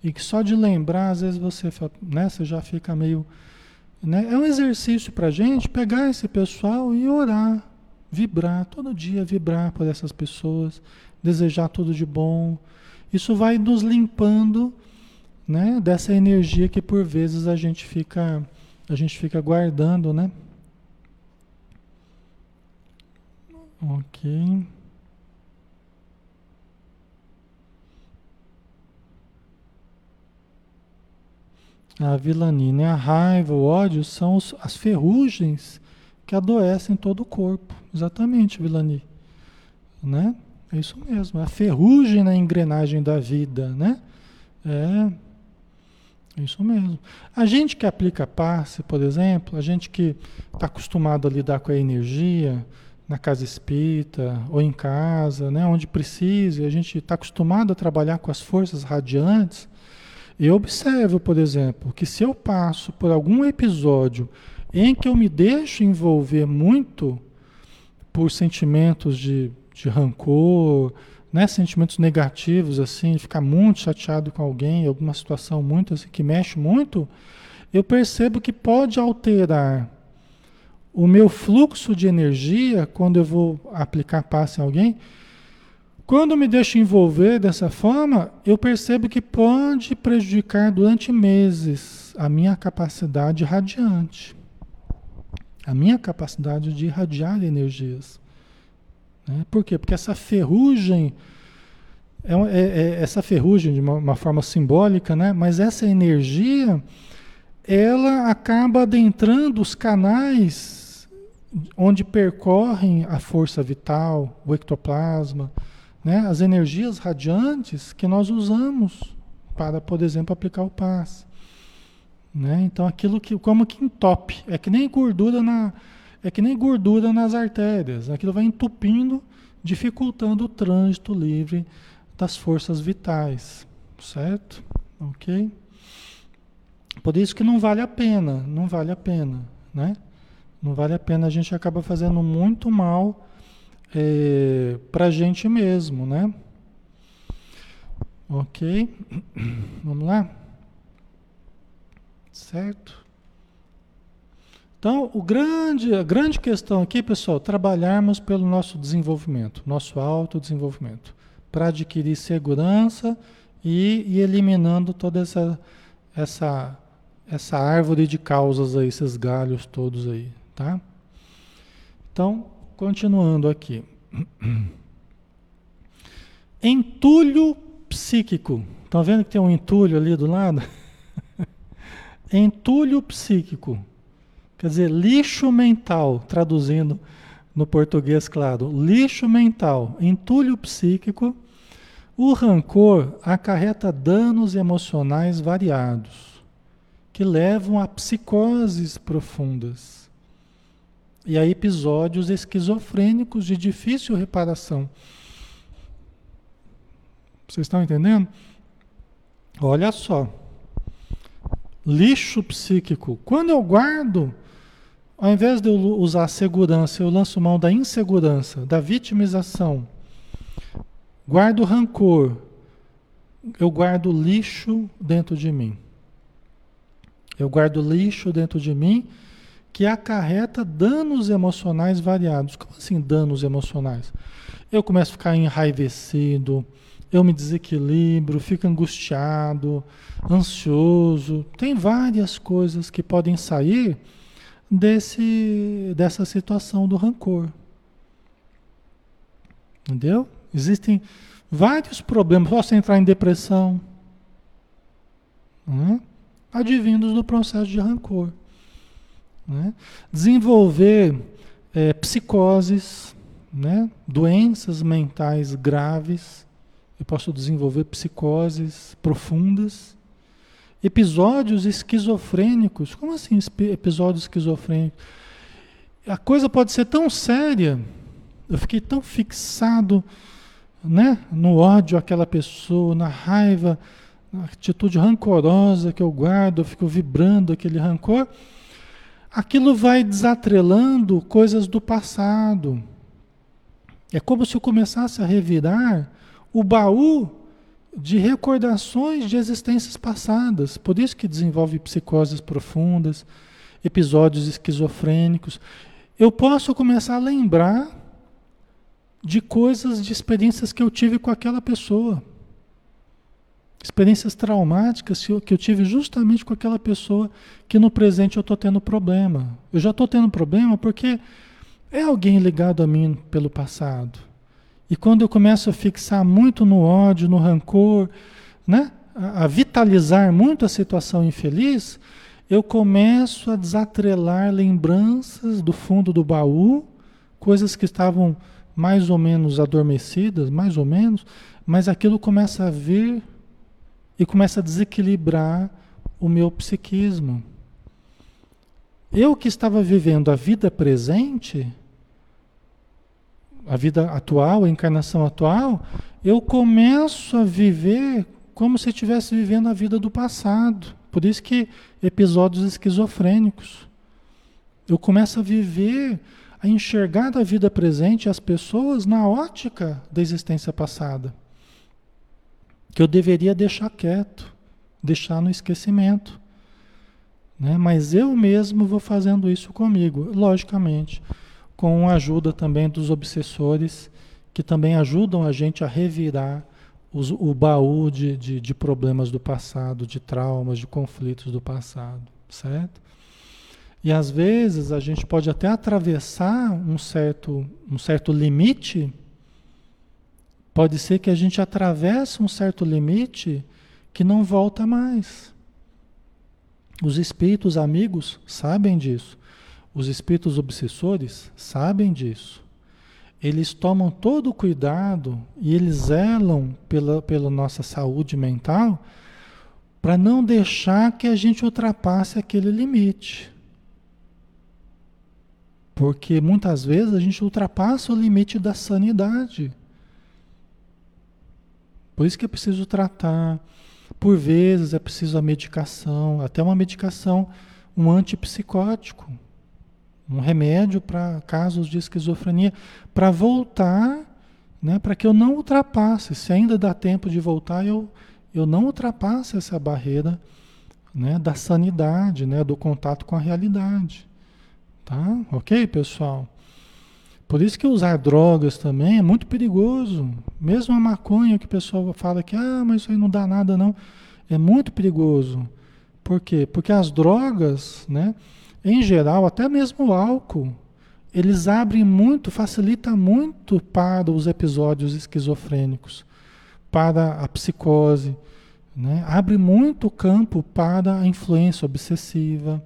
[0.02, 3.26] e que só de lembrar, às vezes você, né, você já fica meio.
[4.00, 4.28] Né?
[4.30, 7.66] É um exercício para a gente pegar esse pessoal e orar,
[8.12, 10.80] vibrar, todo dia vibrar por essas pessoas,
[11.20, 12.56] desejar tudo de bom.
[13.12, 14.72] Isso vai nos limpando
[15.46, 18.42] né, dessa energia que por vezes a gente fica
[18.88, 20.30] a gente fica guardando, né?
[23.80, 24.66] OK.
[32.00, 35.80] A vilanina, a raiva, o ódio são os, as ferrugens
[36.26, 37.74] que adoecem todo o corpo.
[37.94, 39.02] Exatamente, Vilani.
[40.02, 40.34] Né?
[40.72, 41.40] É isso mesmo.
[41.40, 44.00] É a ferrugem na engrenagem da vida, né?
[44.66, 45.12] É,
[46.36, 46.98] isso mesmo.
[47.34, 50.16] A gente que aplica passe, por exemplo, a gente que
[50.52, 52.64] está acostumado a lidar com a energia
[53.08, 58.18] na casa espírita ou em casa, né, onde precisa, a gente está acostumado a trabalhar
[58.18, 59.68] com as forças radiantes.
[60.40, 64.28] Eu observo, por exemplo, que se eu passo por algum episódio
[64.72, 67.18] em que eu me deixo envolver muito
[68.12, 70.92] por sentimentos de, de rancor,
[71.34, 76.56] né, sentimentos negativos, assim, ficar muito chateado com alguém, alguma situação muito assim, que mexe
[76.56, 77.08] muito,
[77.72, 79.90] eu percebo que pode alterar
[80.92, 84.96] o meu fluxo de energia quando eu vou aplicar passe em alguém.
[86.06, 92.54] Quando me deixo envolver dessa forma, eu percebo que pode prejudicar durante meses a minha
[92.54, 94.36] capacidade radiante,
[95.66, 98.22] a minha capacidade de irradiar energias.
[99.26, 99.44] Né?
[99.50, 99.78] Por quê?
[99.78, 101.14] Porque essa ferrugem,
[102.22, 105.32] é, é, é essa ferrugem de uma, uma, forma simbólica, né?
[105.32, 106.82] mas essa energia,
[107.66, 111.08] ela acaba adentrando os canais
[111.76, 115.52] onde percorrem a força vital, o ectoplasma,
[116.04, 116.18] né?
[116.26, 119.14] as energias radiantes que nós usamos
[119.54, 121.24] para, por exemplo, aplicar o passe.
[122.34, 122.62] Né?
[122.64, 125.72] Então aquilo que como que entope, é que nem gordura na
[126.24, 128.08] é que nem gordura nas artérias.
[128.08, 129.22] Aquilo vai entupindo,
[129.62, 131.66] dificultando o trânsito livre
[132.16, 133.66] das forças vitais.
[133.98, 134.64] Certo?
[134.98, 135.52] Ok?
[137.02, 139.94] Por isso que não vale a pena, não vale a pena, né?
[140.62, 143.28] Não vale a pena, a gente acaba fazendo muito mal
[143.94, 146.32] é, para a gente mesmo, né?
[148.26, 148.88] Ok?
[149.84, 150.30] Vamos lá?
[152.32, 153.03] Certo?
[154.84, 161.14] Então, o grande, a grande questão aqui, pessoal, trabalharmos pelo nosso desenvolvimento, nosso autodesenvolvimento,
[161.50, 163.16] para adquirir segurança
[163.64, 165.58] e ir eliminando toda essa,
[166.14, 166.78] essa,
[167.26, 170.78] essa árvore de causas aí, esses galhos todos aí, tá?
[172.12, 172.44] Então,
[172.76, 173.82] continuando aqui.
[176.62, 177.56] Entulho
[177.88, 178.62] psíquico.
[178.84, 180.62] Estão vendo que tem um entulho ali do lado?
[182.30, 183.82] entulho psíquico
[184.56, 186.98] Quer dizer, lixo mental, traduzindo
[187.54, 191.36] no português, claro, lixo mental, entulho psíquico,
[192.16, 196.42] o rancor acarreta danos emocionais variados,
[197.12, 200.08] que levam a psicoses profundas
[201.26, 204.88] e a episódios esquizofrênicos de difícil reparação.
[207.48, 208.28] Vocês estão entendendo?
[209.60, 210.32] Olha só.
[211.86, 213.18] Lixo psíquico.
[213.24, 214.34] Quando eu guardo
[215.16, 219.86] ao invés de eu usar a segurança, eu lanço mão da insegurança, da vitimização.
[221.26, 222.36] Guardo rancor.
[223.58, 225.76] Eu guardo lixo dentro de mim.
[227.38, 229.06] Eu guardo lixo dentro de mim
[229.72, 232.56] que acarreta danos emocionais variados.
[232.56, 234.12] Como assim danos emocionais?
[234.70, 236.64] Eu começo a ficar enraivecido,
[237.10, 239.82] eu me desequilibro, fico angustiado,
[240.30, 241.44] ansioso.
[241.56, 243.96] Tem várias coisas que podem sair
[244.70, 247.48] desse, dessa situação do rancor.
[249.82, 250.28] Entendeu?
[250.52, 251.00] Existem
[251.50, 252.48] vários problemas.
[252.48, 253.80] Posso entrar em depressão,
[255.66, 256.00] né?
[256.52, 258.30] advindos do processo de rancor.
[259.46, 259.74] Né?
[260.12, 261.20] Desenvolver
[261.74, 263.14] é, psicoses,
[263.52, 263.90] né?
[264.06, 266.46] doenças mentais graves.
[266.98, 269.93] Eu posso desenvolver psicoses profundas
[270.84, 272.94] episódios esquizofrênicos.
[272.94, 273.38] Como assim
[273.70, 275.02] episódios esquizofrênicos?
[276.06, 277.80] A coisa pode ser tão séria.
[278.46, 280.04] Eu fiquei tão fixado,
[280.84, 283.78] né, no ódio àquela pessoa, na raiva,
[284.30, 288.28] na atitude rancorosa que eu guardo, eu fico vibrando aquele rancor.
[289.32, 292.82] Aquilo vai desatrelando coisas do passado.
[294.12, 296.10] É como se eu começasse a revirar
[296.52, 297.43] o baú
[297.96, 300.76] de recordações de existências passadas.
[300.76, 303.24] Por isso que desenvolve psicoses profundas,
[303.84, 305.60] episódios esquizofrênicos.
[306.18, 307.88] Eu posso começar a lembrar
[309.22, 312.22] de coisas, de experiências que eu tive com aquela pessoa.
[313.82, 317.30] Experiências traumáticas que eu tive justamente com aquela pessoa
[317.68, 319.58] que no presente eu estou tendo problema.
[319.72, 321.20] Eu já estou tendo problema porque
[321.92, 324.18] é alguém ligado a mim pelo passado.
[324.88, 328.08] E quando eu começo a fixar muito no ódio, no rancor,
[328.66, 328.92] né?
[329.14, 331.98] a, a vitalizar muito a situação infeliz,
[332.50, 336.84] eu começo a desatrelar lembranças do fundo do baú,
[337.38, 338.36] coisas que estavam
[338.76, 341.24] mais ou menos adormecidas, mais ou menos,
[341.64, 343.22] mas aquilo começa a vir
[344.18, 345.70] e começa a desequilibrar
[346.20, 347.42] o meu psiquismo.
[349.12, 351.72] Eu que estava vivendo a vida presente,
[353.66, 355.84] a vida atual, a encarnação atual,
[356.24, 360.94] eu começo a viver como se estivesse vivendo a vida do passado.
[361.10, 361.68] Por isso que
[362.02, 363.88] episódios esquizofrênicos.
[364.86, 366.20] Eu começo a viver,
[366.60, 371.34] a enxergar a vida presente as pessoas na ótica da existência passada.
[372.94, 374.52] Que eu deveria deixar quieto,
[375.02, 376.40] deixar no esquecimento.
[377.58, 377.76] Né?
[377.76, 381.22] Mas eu mesmo vou fazendo isso comigo, logicamente
[381.84, 384.10] com a ajuda também dos obsessores,
[384.54, 386.66] que também ajudam a gente a revirar
[387.12, 392.22] os, o baú de, de, de problemas do passado, de traumas, de conflitos do passado,
[392.48, 393.02] certo?
[394.02, 399.12] E às vezes a gente pode até atravessar um certo, um certo limite.
[400.72, 403.62] Pode ser que a gente atravesse um certo limite
[404.10, 405.52] que não volta mais.
[407.02, 409.36] Os espíritos amigos sabem disso.
[409.94, 412.64] Os espíritos obsessores sabem disso.
[413.40, 419.04] Eles tomam todo o cuidado e eles zelam pela, pela nossa saúde mental
[420.02, 423.52] para não deixar que a gente ultrapasse aquele limite.
[425.94, 429.72] Porque muitas vezes a gente ultrapassa o limite da sanidade.
[432.16, 433.60] Por isso que é preciso tratar.
[434.18, 437.48] Por vezes é preciso a medicação, até uma medicação,
[437.96, 439.30] um antipsicótico
[440.30, 442.72] um remédio para casos de esquizofrenia,
[443.12, 444.20] para voltar,
[444.82, 448.08] né, para que eu não ultrapasse, se ainda dá tempo de voltar, eu,
[448.54, 450.40] eu não ultrapasse essa barreira
[451.14, 454.26] né, da sanidade, né, do contato com a realidade.
[455.04, 455.38] Tá?
[455.52, 456.48] Ok, pessoal?
[457.46, 460.30] Por isso que usar drogas também é muito perigoso.
[460.58, 463.76] Mesmo a maconha que o pessoal fala que ah, mas isso aí não dá nada
[463.76, 463.94] não,
[464.48, 465.68] é muito perigoso.
[466.22, 466.66] Por quê?
[466.66, 468.34] Porque as drogas, né,
[468.84, 470.74] em geral, até mesmo o álcool,
[471.32, 476.24] eles abrem muito, facilita muito para os episódios esquizofrênicos,
[476.90, 478.36] para a psicose,
[478.94, 479.24] né?
[479.26, 482.80] abre muito campo para a influência obsessiva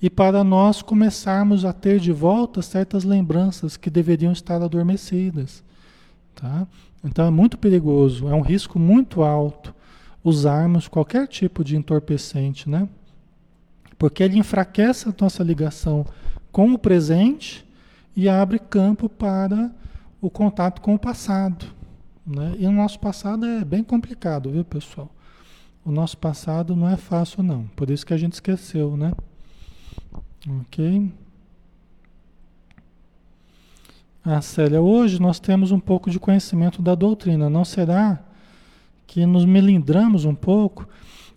[0.00, 5.64] e para nós começarmos a ter de volta certas lembranças que deveriam estar adormecidas.
[6.36, 6.66] Tá?
[7.02, 9.74] Então é muito perigoso, é um risco muito alto
[10.22, 12.88] usarmos qualquer tipo de entorpecente, né?
[14.02, 16.04] Porque ele enfraquece a nossa ligação
[16.50, 17.64] com o presente
[18.16, 19.70] e abre campo para
[20.20, 21.66] o contato com o passado.
[22.26, 22.56] Né?
[22.58, 25.08] E o nosso passado é bem complicado, viu, pessoal?
[25.84, 27.68] O nosso passado não é fácil, não.
[27.76, 29.12] Por isso que a gente esqueceu, né?
[30.62, 31.08] Ok?
[34.24, 37.48] Ah, Célia, hoje nós temos um pouco de conhecimento da doutrina.
[37.48, 38.20] Não será
[39.06, 40.88] que nos melindramos um pouco?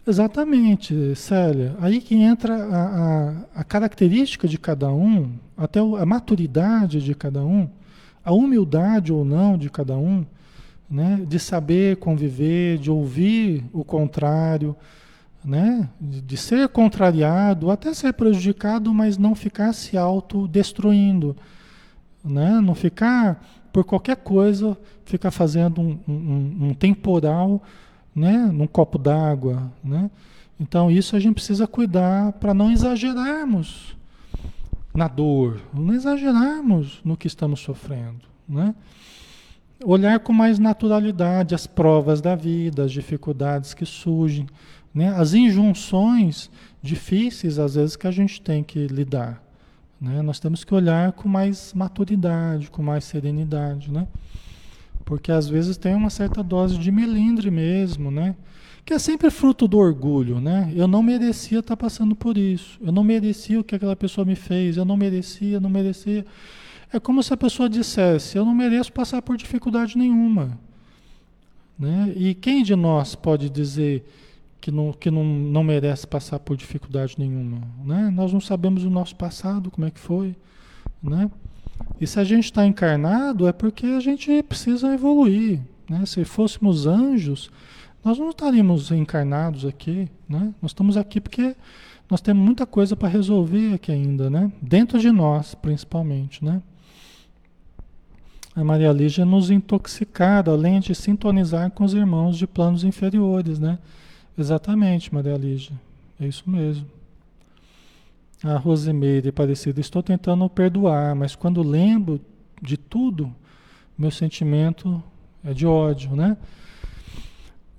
[0.08, 1.76] Exatamente, Célia.
[1.80, 7.44] Aí que entra a, a, a característica de cada um, até a maturidade de cada
[7.44, 7.68] um,
[8.24, 10.24] a humildade ou não de cada um,
[10.88, 11.24] né?
[11.28, 14.76] de saber conviver, de ouvir o contrário,
[15.44, 15.90] né?
[16.00, 21.36] de, de ser contrariado, até ser prejudicado, mas não ficar se autodestruindo.
[22.24, 22.62] Né?
[22.62, 27.64] Não ficar, por qualquer coisa, ficar fazendo um, um, um temporal
[28.16, 30.10] né, num copo d'água, né?
[30.60, 33.96] Então isso a gente precisa cuidar para não exagerarmos
[34.94, 38.74] na dor, não exagerarmos no que estamos sofrendo, né?
[39.84, 44.48] Olhar com mais naturalidade as provas da vida, as dificuldades que surgem,
[44.94, 45.10] né?
[45.10, 46.50] As injunções
[46.82, 49.44] difíceis às vezes que a gente tem que lidar,
[50.00, 50.22] né?
[50.22, 54.08] Nós temos que olhar com mais maturidade, com mais serenidade, né?
[55.06, 58.36] Porque às vezes tem uma certa dose de melindre mesmo, né?
[58.84, 60.72] Que é sempre fruto do orgulho, né?
[60.76, 62.80] Eu não merecia estar passando por isso.
[62.82, 64.78] Eu não merecia o que aquela pessoa me fez.
[64.78, 66.26] Eu não merecia, não merecia.
[66.92, 70.58] É como se a pessoa dissesse: Eu não mereço passar por dificuldade nenhuma.
[71.78, 72.14] Né?
[72.16, 74.08] E quem de nós pode dizer
[74.62, 77.62] que, não, que não, não merece passar por dificuldade nenhuma?
[77.84, 78.10] Né?
[78.12, 80.36] Nós não sabemos o nosso passado, como é que foi.
[81.02, 81.30] Né?
[82.00, 85.62] E se a gente está encarnado, é porque a gente precisa evoluir.
[85.90, 86.06] Né?
[86.06, 87.50] Se fôssemos anjos,
[88.04, 90.10] nós não estaríamos encarnados aqui.
[90.28, 90.54] Né?
[90.62, 91.56] Nós estamos aqui porque
[92.10, 94.52] nós temos muita coisa para resolver aqui ainda, né?
[94.62, 96.44] dentro de nós, principalmente.
[96.44, 96.62] Né?
[98.56, 103.78] A Maria Lígia nos intoxicar, além de sintonizar com os irmãos de planos inferiores, né?
[104.38, 105.74] Exatamente, Maria Lígia.
[106.18, 106.86] É isso mesmo.
[108.44, 112.20] A Rosemeire parecida, estou tentando perdoar, mas quando lembro
[112.62, 113.34] de tudo,
[113.98, 115.02] meu sentimento
[115.44, 116.38] é de ódio, né?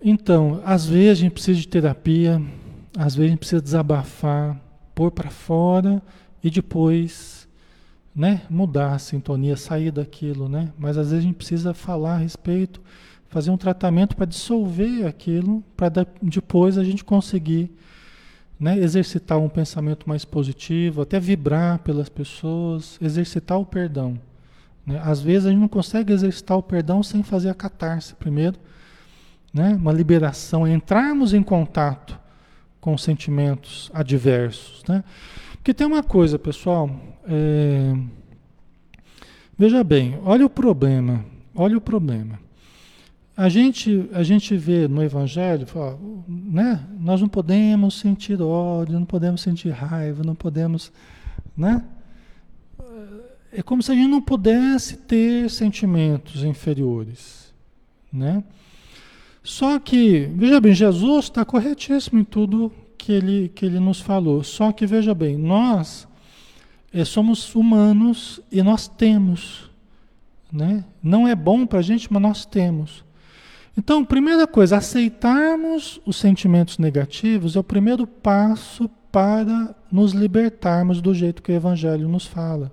[0.02, 2.40] Então, às vezes a gente precisa de terapia,
[2.96, 4.60] às vezes a gente precisa desabafar,
[4.94, 6.02] pôr para fora
[6.42, 7.46] e depois,
[8.14, 10.72] né, mudar a sintonia, sair daquilo, né?
[10.78, 12.80] Mas às vezes a gente precisa falar a respeito,
[13.28, 17.70] fazer um tratamento para dissolver aquilo, para depois a gente conseguir
[18.58, 24.18] né, exercitar um pensamento mais positivo, até vibrar pelas pessoas, exercitar o perdão.
[24.86, 25.00] Né?
[25.04, 28.58] Às vezes a gente não consegue exercitar o perdão sem fazer a catarse primeiro,
[29.52, 29.74] né?
[29.74, 32.18] uma liberação, entrarmos em contato
[32.80, 34.82] com sentimentos adversos.
[34.88, 35.04] Né?
[35.52, 36.88] Porque tem uma coisa, pessoal,
[37.28, 37.94] é...
[39.58, 42.45] veja bem, olha o problema, olha o problema.
[43.36, 45.66] A gente, a gente vê no Evangelho,
[46.26, 46.86] né?
[46.98, 50.90] Nós não podemos sentir ódio, não podemos sentir raiva, não podemos,
[51.54, 51.84] né?
[53.52, 57.52] É como se a gente não pudesse ter sentimentos inferiores,
[58.10, 58.42] né?
[59.42, 64.42] Só que, veja bem, Jesus está corretíssimo em tudo que ele, que ele nos falou.
[64.42, 66.08] Só que, veja bem, nós
[66.92, 69.70] é, somos humanos e nós temos,
[70.50, 70.84] né?
[71.02, 73.05] Não é bom para a gente, mas nós temos.
[73.76, 81.14] Então, primeira coisa, aceitarmos os sentimentos negativos é o primeiro passo para nos libertarmos do
[81.14, 82.72] jeito que o Evangelho nos fala.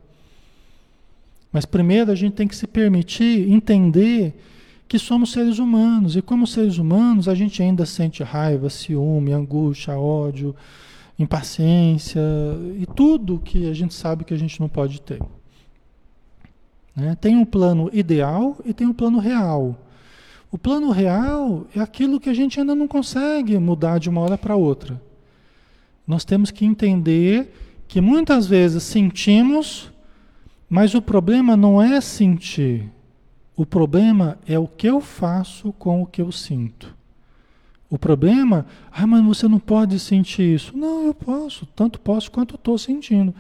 [1.52, 4.34] Mas primeiro a gente tem que se permitir entender
[4.88, 9.98] que somos seres humanos e como seres humanos a gente ainda sente raiva, ciúme, angústia,
[9.98, 10.56] ódio,
[11.18, 12.22] impaciência
[12.78, 15.22] e tudo que a gente sabe que a gente não pode ter.
[16.96, 17.16] Né?
[17.20, 19.78] Tem um plano ideal e tem um plano real.
[20.54, 24.38] O plano real é aquilo que a gente ainda não consegue mudar de uma hora
[24.38, 25.02] para outra.
[26.06, 27.52] Nós temos que entender
[27.88, 29.92] que muitas vezes sentimos,
[30.70, 32.88] mas o problema não é sentir.
[33.56, 36.96] O problema é o que eu faço com o que eu sinto.
[37.90, 40.78] O problema, ah, mas você não pode sentir isso.
[40.78, 43.34] Não, eu posso, tanto posso quanto estou sentindo.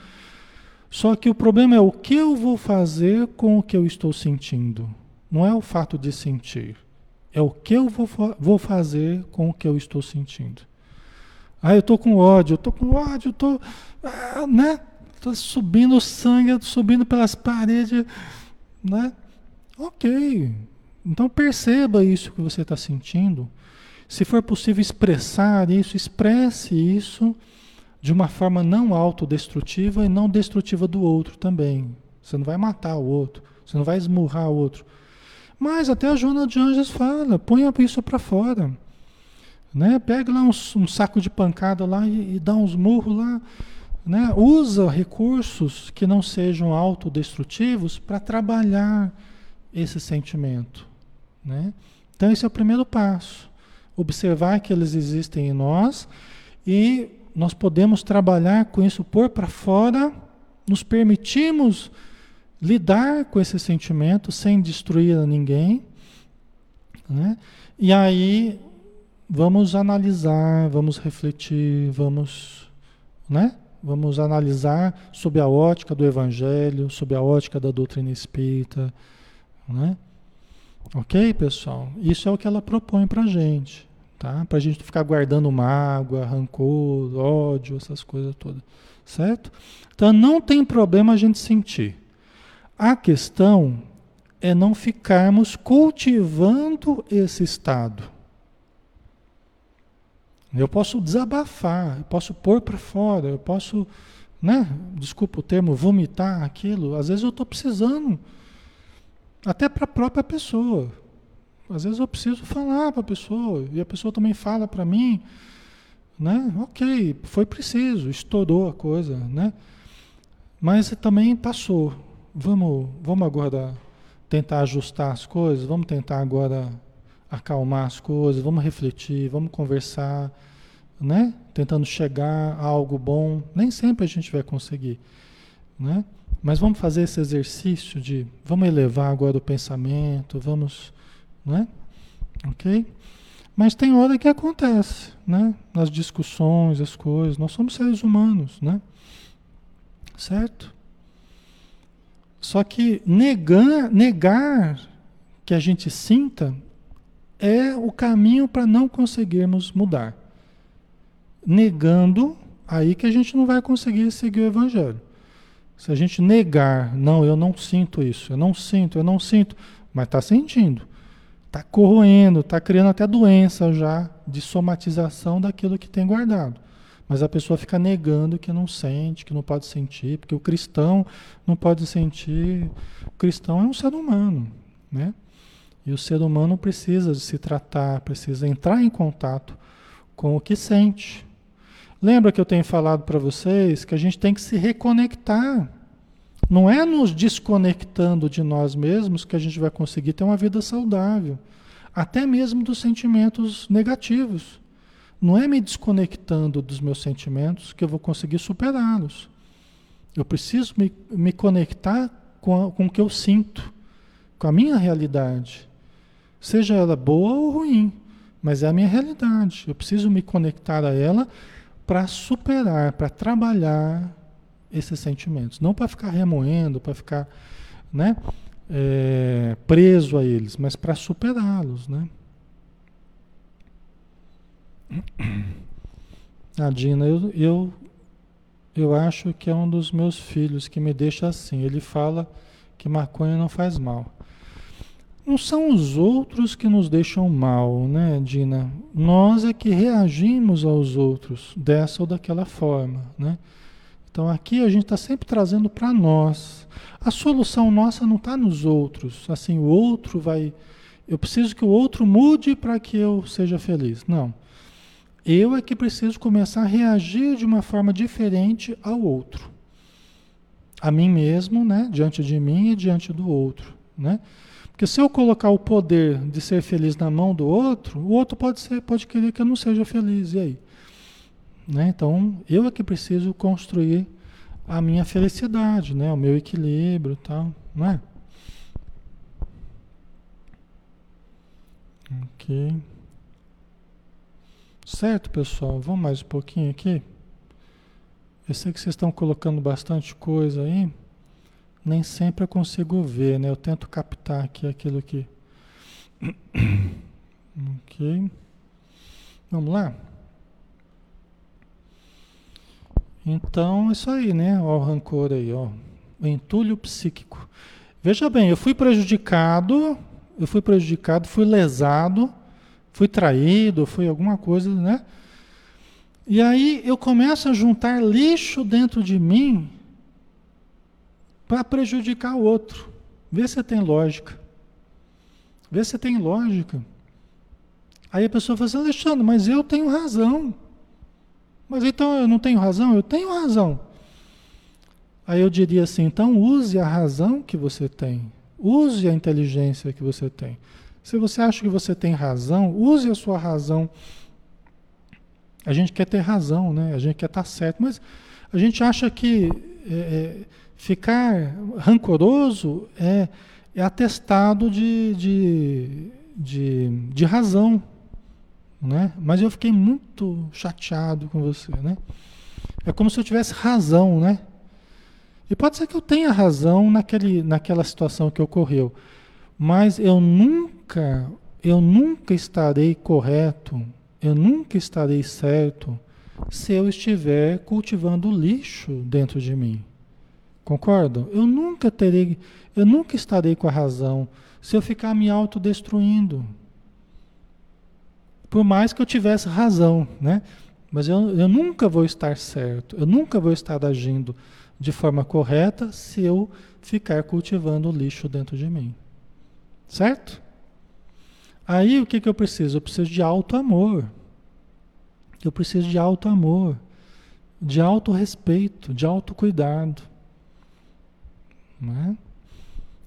[0.89, 4.11] Só que o problema é o que eu vou fazer com o que eu estou
[4.11, 4.89] sentindo.
[5.29, 6.82] Não é o fato de sentir.
[7.33, 8.07] É o que eu vou,
[8.39, 10.61] vou fazer com o que eu estou sentindo.
[11.61, 13.61] Ah, eu estou com ódio, eu estou com ódio, eu estou.
[14.03, 14.79] Ah, né?
[15.15, 18.05] Estou subindo sangue, subindo pelas paredes.
[18.83, 19.13] Né?
[19.77, 20.53] Ok.
[21.05, 23.49] Então perceba isso que você está sentindo.
[24.07, 27.35] Se for possível expressar isso, expresse isso
[27.99, 31.95] de uma forma não autodestrutiva e não destrutiva do outro também.
[32.21, 34.85] Você não vai matar o outro, você não vai esmurrar o outro.
[35.59, 38.71] Mas até a Joana de Anjos fala, ponha isso para fora.
[39.73, 39.97] Né?
[39.99, 43.41] Pega lá um, um, saco de pancada lá e, e dá uns murros lá.
[44.05, 44.33] Né?
[44.35, 49.11] Usa recursos que não sejam autodestrutivos para trabalhar
[49.73, 50.85] esse sentimento.
[51.43, 51.73] Né?
[52.15, 53.49] Então esse é o primeiro passo.
[53.95, 56.07] Observar que eles existem em nós
[56.65, 60.13] e nós podemos trabalhar com isso, pôr para fora,
[60.67, 61.91] nos permitimos
[62.63, 65.83] lidar com esse sentimento sem destruir a ninguém.
[67.09, 67.37] Né?
[67.77, 68.57] E aí
[69.29, 72.71] vamos analisar, vamos refletir, vamos,
[73.29, 73.53] né?
[73.83, 78.93] vamos analisar sob a ótica do Evangelho, sob a ótica da doutrina espírita.
[79.67, 79.97] Né?
[80.95, 81.91] Ok, pessoal?
[81.97, 83.85] Isso é o que ela propõe para gente.
[84.17, 84.45] Tá?
[84.47, 88.61] Para a gente ficar guardando mágoa, rancor, ódio, essas coisas todas.
[89.03, 89.51] Certo?
[89.93, 92.02] Então não tem problema a gente sentir.
[92.77, 93.81] A questão
[94.41, 98.03] é não ficarmos cultivando esse estado.
[100.55, 103.87] Eu posso desabafar, eu posso pôr para fora, eu posso,
[104.41, 106.95] né, desculpa o termo, vomitar aquilo.
[106.95, 108.19] Às vezes eu estou precisando,
[109.45, 110.91] até para a própria pessoa.
[111.69, 115.21] Às vezes eu preciso falar para a pessoa, e a pessoa também fala para mim,
[116.19, 116.53] né?
[116.59, 119.53] Ok, foi preciso, estourou a coisa, né?
[120.61, 122.12] Mas também passou.
[122.35, 123.77] Vamos, vamos agora
[124.27, 126.67] tentar ajustar as coisas, vamos tentar agora
[127.29, 130.31] acalmar as coisas, vamos refletir, vamos conversar,
[130.99, 131.31] né?
[131.53, 133.43] Tentando chegar a algo bom.
[133.53, 134.99] Nem sempre a gente vai conseguir,
[135.77, 136.03] né?
[136.41, 140.91] Mas vamos fazer esse exercício de, vamos elevar agora o pensamento, vamos,
[141.45, 141.67] né?
[142.47, 142.83] Ok?
[143.55, 145.53] Mas tem hora que acontece, né?
[145.71, 147.37] Nas discussões, as coisas.
[147.37, 148.81] Nós somos seres humanos, né?
[150.17, 150.72] Certo?
[152.43, 154.77] Só que negar, negar
[155.45, 156.53] que a gente sinta
[157.39, 160.13] é o caminho para não conseguirmos mudar.
[161.45, 162.37] negando,
[162.67, 164.99] aí que a gente não vai conseguir seguir o evangelho.
[165.77, 169.55] Se a gente negar, não, eu não sinto isso, eu não sinto, eu não sinto,
[169.93, 170.85] mas está sentindo.
[171.47, 176.59] Está corroendo, está criando até doença já de somatização daquilo que tem guardado.
[177.13, 181.05] Mas a pessoa fica negando que não sente, que não pode sentir, porque o cristão
[181.45, 182.67] não pode sentir.
[183.05, 184.51] O cristão é um ser humano,
[184.91, 185.13] né?
[185.85, 189.55] E o ser humano precisa se tratar, precisa entrar em contato
[190.15, 191.23] com o que sente.
[192.01, 195.71] Lembra que eu tenho falado para vocês que a gente tem que se reconectar.
[196.49, 200.63] Não é nos desconectando de nós mesmos que a gente vai conseguir ter uma vida
[200.63, 201.37] saudável,
[201.93, 204.62] até mesmo dos sentimentos negativos.
[205.23, 209.29] Não é me desconectando dos meus sentimentos que eu vou conseguir superá-los.
[210.13, 212.09] Eu preciso me, me conectar
[212.41, 213.73] com, a, com o que eu sinto,
[214.37, 215.69] com a minha realidade.
[216.41, 217.93] Seja ela boa ou ruim,
[218.41, 219.63] mas é a minha realidade.
[219.65, 221.25] Eu preciso me conectar a ela
[221.87, 224.13] para superar, para trabalhar
[224.69, 225.61] esses sentimentos.
[225.61, 227.29] Não para ficar remoendo, para ficar
[227.93, 228.17] né,
[228.69, 231.87] é, preso a eles, mas para superá-los.
[231.87, 232.09] Né?
[236.59, 237.73] A Dina, eu, eu,
[238.75, 241.61] eu acho que é um dos meus filhos que me deixa assim.
[241.63, 242.29] Ele fala
[242.77, 244.05] que maconha não faz mal.
[245.25, 248.69] Não são os outros que nos deixam mal, né, Dina?
[248.93, 253.37] Nós é que reagimos aos outros dessa ou daquela forma, né?
[254.11, 256.67] Então aqui a gente está sempre trazendo para nós.
[257.01, 259.25] A solução nossa não está nos outros.
[259.29, 260.53] Assim, o outro vai.
[261.07, 264.05] Eu preciso que o outro mude para que eu seja feliz.
[264.05, 264.33] Não.
[265.25, 269.49] Eu é que preciso começar a reagir de uma forma diferente ao outro.
[270.81, 271.87] A mim mesmo, né?
[271.89, 274.19] Diante de mim e diante do outro, né?
[274.71, 278.35] Porque se eu colocar o poder de ser feliz na mão do outro, o outro
[278.35, 280.33] pode ser, pode querer que eu não seja feliz.
[280.33, 280.59] E aí?
[281.65, 281.87] Né?
[281.87, 284.05] Então, eu é que preciso construir
[284.67, 286.11] a minha felicidade, né?
[286.11, 287.99] O meu equilíbrio, tal, não é?
[292.23, 292.75] Ok.
[294.85, 295.79] Certo, pessoal?
[295.79, 297.01] Vamos mais um pouquinho aqui.
[298.47, 300.91] Eu sei que vocês estão colocando bastante coisa aí.
[301.85, 303.49] Nem sempre eu consigo ver, né?
[303.49, 305.25] Eu tento captar aqui aquilo que.
[307.81, 308.29] ok.
[309.49, 309.93] Vamos lá?
[313.25, 314.61] Então, é isso aí, né?
[314.61, 315.69] Ó, o rancor aí, ó.
[316.19, 317.49] O entulho psíquico.
[318.01, 319.97] Veja bem, eu fui prejudicado,
[320.37, 322.42] eu fui prejudicado, fui lesado
[322.93, 325.03] fui traído, fui alguma coisa, né?
[326.25, 329.67] E aí eu começo a juntar lixo dentro de mim
[331.47, 332.93] para prejudicar o outro.
[333.31, 334.39] Vê se tem lógica.
[335.69, 336.81] Vê se tem lógica.
[338.11, 340.53] Aí a pessoa fala assim, Alexandre, mas eu tenho razão.
[341.67, 342.93] Mas então eu não tenho razão?
[342.95, 343.79] Eu tenho razão.
[345.25, 348.31] Aí eu diria assim, então use a razão que você tem.
[348.59, 350.57] Use a inteligência que você tem.
[351.03, 353.89] Se você acha que você tem razão, use a sua razão.
[355.65, 356.93] A gente quer ter razão, né?
[356.93, 358.01] A gente quer estar certo, mas
[358.51, 359.51] a gente acha que
[359.85, 360.37] é, é,
[360.77, 363.27] ficar rancoroso é,
[363.75, 367.83] é atestado de, de, de, de razão,
[368.81, 369.11] né?
[369.19, 371.97] Mas eu fiquei muito chateado com você, né?
[372.85, 374.39] É como se eu tivesse razão, né?
[375.49, 378.93] E pode ser que eu tenha razão naquele, naquela situação que ocorreu,
[379.57, 381.29] mas eu nunca,
[381.63, 383.81] eu nunca estarei correto,
[384.21, 385.97] eu nunca estarei certo
[386.49, 389.83] se eu estiver cultivando lixo dentro de mim.
[390.63, 391.29] Concordo?
[391.31, 392.37] Eu nunca terei,
[392.75, 394.27] eu nunca estarei com a razão
[394.61, 396.45] se eu ficar me autodestruindo.
[398.49, 400.41] Por mais que eu tivesse razão, né?
[400.91, 404.35] Mas eu, eu nunca vou estar certo, eu nunca vou estar agindo
[404.79, 406.49] de forma correta se eu
[406.81, 408.93] ficar cultivando lixo dentro de mim.
[409.93, 410.41] Certo?
[411.67, 412.77] Aí o que, que eu preciso?
[412.77, 414.09] Eu preciso de alto amor.
[415.45, 416.79] Eu preciso de alto amor,
[417.61, 420.01] de alto respeito, de alto cuidado.
[421.79, 422.17] Né?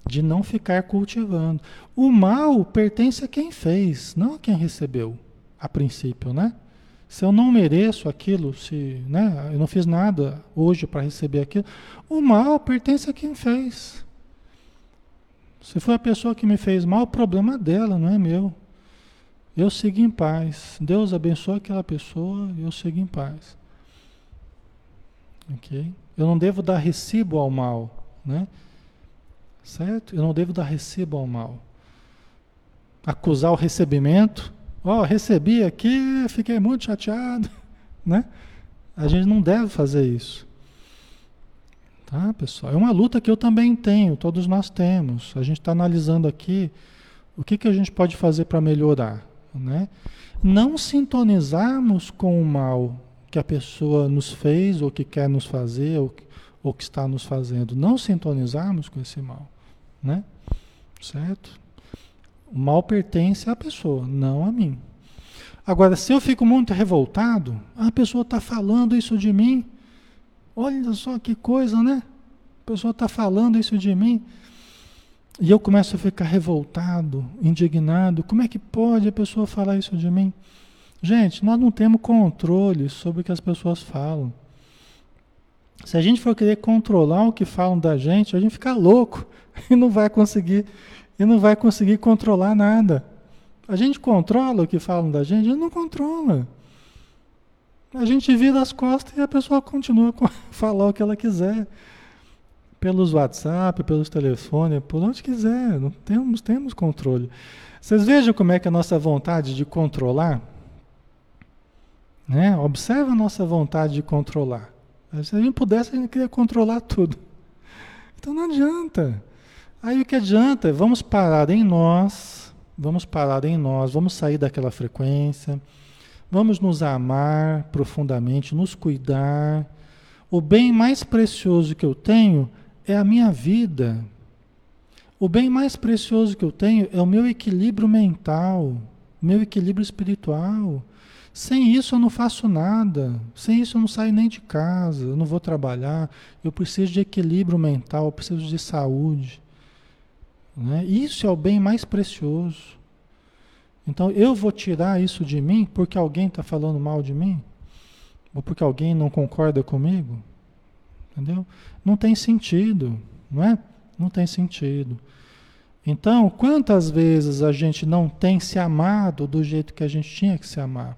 [0.05, 1.61] De não ficar cultivando.
[1.93, 5.19] O mal pertence a quem fez, não a quem recebeu,
[5.59, 6.55] a princípio, né?
[7.09, 11.65] Se eu não mereço aquilo, se né, eu não fiz nada hoje para receber aquilo,
[12.07, 14.06] o mal pertence a quem fez.
[15.67, 18.53] Se foi a pessoa que me fez mal, o problema dela, não é meu.
[19.55, 20.77] Eu sigo em paz.
[20.79, 23.57] Deus abençoe aquela pessoa eu sigo em paz.
[25.53, 25.93] Ok?
[26.17, 28.47] Eu não devo dar recibo ao mal, né?
[29.61, 30.15] Certo?
[30.15, 31.61] Eu não devo dar recibo ao mal.
[33.05, 34.53] Acusar o recebimento.
[34.81, 37.49] Ó, oh, recebi aqui, fiquei muito chateado.
[38.05, 38.23] né?
[38.95, 40.46] A gente não deve fazer isso.
[42.09, 42.71] Tá, pessoal?
[42.71, 45.33] É uma luta que eu também tenho, todos nós temos.
[45.35, 46.71] A gente está analisando aqui
[47.35, 49.89] o que, que a gente pode fazer para melhorar, né?
[50.41, 52.95] Não sintonizarmos com o mal
[53.29, 56.15] que a pessoa nos fez, ou que quer nos fazer, ou,
[56.63, 57.75] ou que está nos fazendo.
[57.75, 59.51] Não sintonizarmos com esse mal,
[60.01, 60.23] né?
[61.01, 61.59] Certo?
[62.49, 64.79] O mal pertence à pessoa, não a mim.
[65.65, 69.65] Agora, se eu fico muito revoltado, a pessoa está falando isso de mim.
[70.59, 72.01] Olha só que coisa, né?
[72.63, 74.23] A pessoa está falando isso de mim.
[75.39, 78.23] E eu começo a ficar revoltado, indignado.
[78.23, 80.33] Como é que pode a pessoa falar isso de mim?
[80.99, 84.33] Gente, nós não temos controle sobre o que as pessoas falam.
[85.85, 89.27] Se a gente for querer controlar o que falam da gente, a gente fica louco
[89.69, 90.65] e não vai conseguir
[91.19, 93.05] e não vai conseguir controlar nada.
[93.67, 95.41] A gente controla o que falam da gente?
[95.41, 96.47] A gente não controla.
[97.97, 101.67] A gente vira as costas e a pessoa continua a falar o que ela quiser.
[102.79, 105.79] Pelos WhatsApp, pelos telefones, por onde quiser.
[105.79, 107.29] Não temos, temos controle.
[107.81, 110.41] Vocês vejam como é que a nossa vontade de controlar,
[112.27, 112.55] né?
[112.57, 114.69] Observa a nossa vontade de controlar.
[115.23, 117.17] Se a gente pudesse, a gente queria controlar tudo.
[118.19, 119.21] Então não adianta.
[119.81, 120.71] Aí o que adianta?
[120.71, 122.47] Vamos parar em nós,
[122.79, 125.59] Vamos parar em nós, vamos sair daquela frequência,
[126.29, 129.65] vamos nos amar profundamente, nos cuidar.
[130.29, 132.49] O bem mais precioso que eu tenho
[132.85, 134.03] é a minha vida.
[135.19, 138.77] O bem mais precioso que eu tenho é o meu equilíbrio mental,
[139.21, 140.83] meu equilíbrio espiritual.
[141.33, 143.19] Sem isso eu não faço nada.
[143.33, 146.09] Sem isso eu não saio nem de casa, eu não vou trabalhar.
[146.43, 149.41] Eu preciso de equilíbrio mental, eu preciso de saúde.
[150.55, 150.83] Né?
[150.85, 152.76] Isso é o bem mais precioso.
[153.87, 157.41] Então eu vou tirar isso de mim porque alguém está falando mal de mim?
[158.33, 160.21] Ou porque alguém não concorda comigo?
[161.11, 161.45] Entendeu?
[161.83, 162.99] Não tem sentido,
[163.31, 163.57] não é?
[163.97, 164.99] Não tem sentido.
[165.89, 170.37] Então, quantas vezes a gente não tem se amado do jeito que a gente tinha
[170.37, 170.97] que se amar?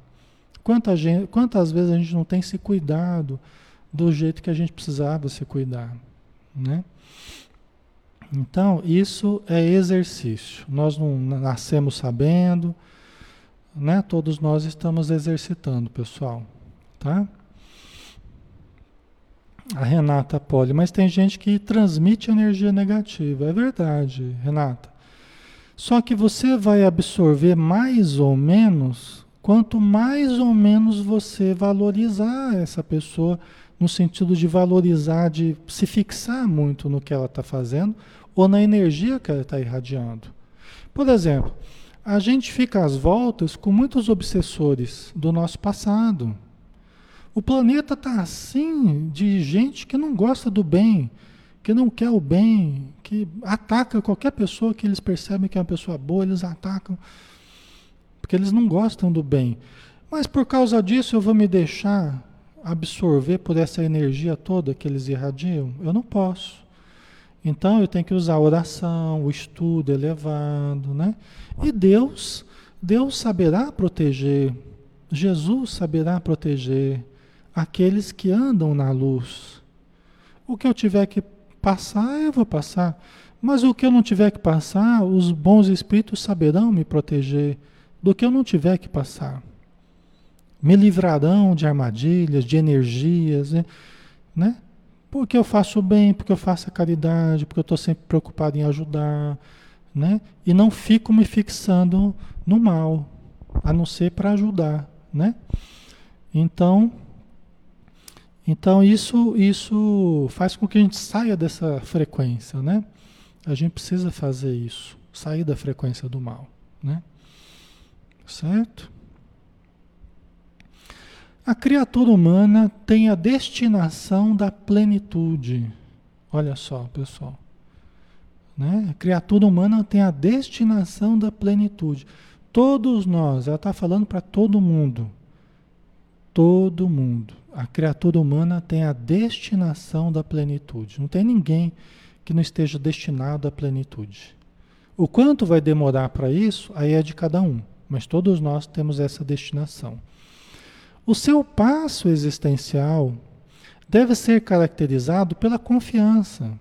[0.63, 3.39] Quantas, quantas vezes a gente não tem se cuidado
[3.93, 5.95] do jeito que a gente precisava se cuidar?
[6.55, 6.83] Né?
[8.31, 10.65] Então, isso é exercício.
[10.69, 12.75] Nós não nascemos sabendo,
[13.75, 14.01] né?
[14.01, 16.43] Todos nós estamos exercitando, pessoal,
[16.99, 17.27] tá?
[19.75, 23.45] A Renata pode, mas tem gente que transmite energia negativa.
[23.45, 24.89] É verdade, Renata.
[25.75, 32.83] Só que você vai absorver mais ou menos quanto mais ou menos você valorizar essa
[32.83, 33.39] pessoa,
[33.79, 37.95] no sentido de valorizar, de se fixar muito no que ela está fazendo,
[38.35, 40.27] ou na energia que ela está irradiando.
[40.93, 41.53] Por exemplo,
[42.03, 46.35] a gente fica às voltas com muitos obsessores do nosso passado.
[47.33, 51.09] O planeta está assim de gente que não gosta do bem,
[51.61, 55.65] que não quer o bem, que ataca qualquer pessoa que eles percebem que é uma
[55.65, 56.97] pessoa boa, eles atacam,
[58.21, 59.57] porque eles não gostam do bem.
[60.09, 62.28] Mas por causa disso eu vou me deixar
[62.63, 65.73] absorver por essa energia toda que eles irradiam?
[65.81, 66.63] Eu não posso.
[67.43, 71.15] Então eu tenho que usar a oração, o estudo elevado, né?
[71.63, 72.45] E Deus,
[72.81, 74.53] Deus saberá proteger,
[75.11, 77.03] Jesus saberá proteger
[77.55, 79.61] aqueles que andam na luz.
[80.47, 81.21] O que eu tiver que
[81.61, 83.01] passar, eu vou passar.
[83.41, 87.57] Mas o que eu não tiver que passar, os bons espíritos saberão me proteger
[88.01, 89.41] do que eu não tiver que passar.
[90.61, 93.53] Me livrarão de armadilhas, de energias,
[94.35, 94.57] né?
[95.09, 98.63] Porque eu faço bem, porque eu faço a caridade, porque eu estou sempre preocupado em
[98.63, 99.37] ajudar,
[99.93, 100.21] né?
[100.45, 103.09] E não fico me fixando no mal,
[103.63, 105.33] a não ser para ajudar, né?
[106.33, 106.91] Então,
[108.45, 112.83] então isso, isso faz com que a gente saia dessa frequência, né?
[113.45, 116.47] A gente precisa fazer isso, sair da frequência do mal,
[116.83, 117.01] né?
[118.27, 118.91] Certo?
[121.49, 125.65] A criatura humana tem a destinação da plenitude.
[126.31, 127.39] Olha só, pessoal.
[128.55, 128.89] Né?
[128.91, 132.05] A criatura humana tem a destinação da plenitude.
[132.53, 135.09] Todos nós, ela está falando para todo mundo.
[136.35, 137.33] Todo mundo.
[137.51, 141.01] A criatura humana tem a destinação da plenitude.
[141.01, 141.71] Não tem ninguém
[142.23, 144.35] que não esteja destinado à plenitude.
[144.95, 147.59] O quanto vai demorar para isso, aí é de cada um.
[147.89, 149.97] Mas todos nós temos essa destinação.
[151.09, 153.15] O seu passo existencial
[153.89, 156.51] deve ser caracterizado pela confiança.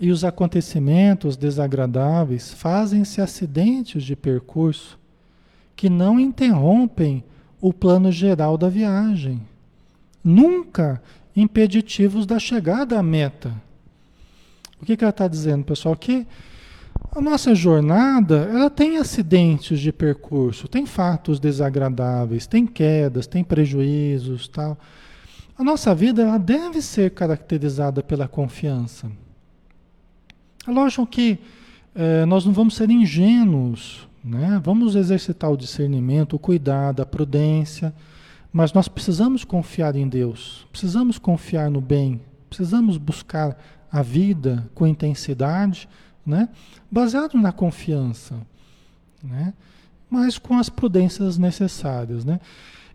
[0.00, 4.98] E os acontecimentos desagradáveis fazem-se acidentes de percurso
[5.76, 7.22] que não interrompem
[7.60, 9.42] o plano geral da viagem.
[10.24, 11.02] Nunca
[11.36, 13.52] impeditivos da chegada à meta.
[14.80, 15.94] O que, que ela está dizendo, pessoal?
[15.94, 16.26] Que
[17.16, 24.46] a nossa jornada ela tem acidentes de percurso, tem fatos desagradáveis, tem quedas, tem prejuízos,
[24.48, 24.78] tal.
[25.56, 29.10] A nossa vida ela deve ser caracterizada pela confiança.
[30.68, 31.38] É lógico que
[31.94, 34.60] é, nós não vamos ser ingênuos, né?
[34.62, 37.94] vamos exercitar o discernimento, o cuidado, a prudência,
[38.52, 43.56] mas nós precisamos confiar em Deus, precisamos confiar no bem, precisamos buscar
[43.90, 45.88] a vida com intensidade,
[46.26, 46.48] né?
[46.90, 48.34] baseado na confiança,
[49.22, 49.54] né?
[50.10, 52.24] mas com as prudências necessárias.
[52.24, 52.40] Né?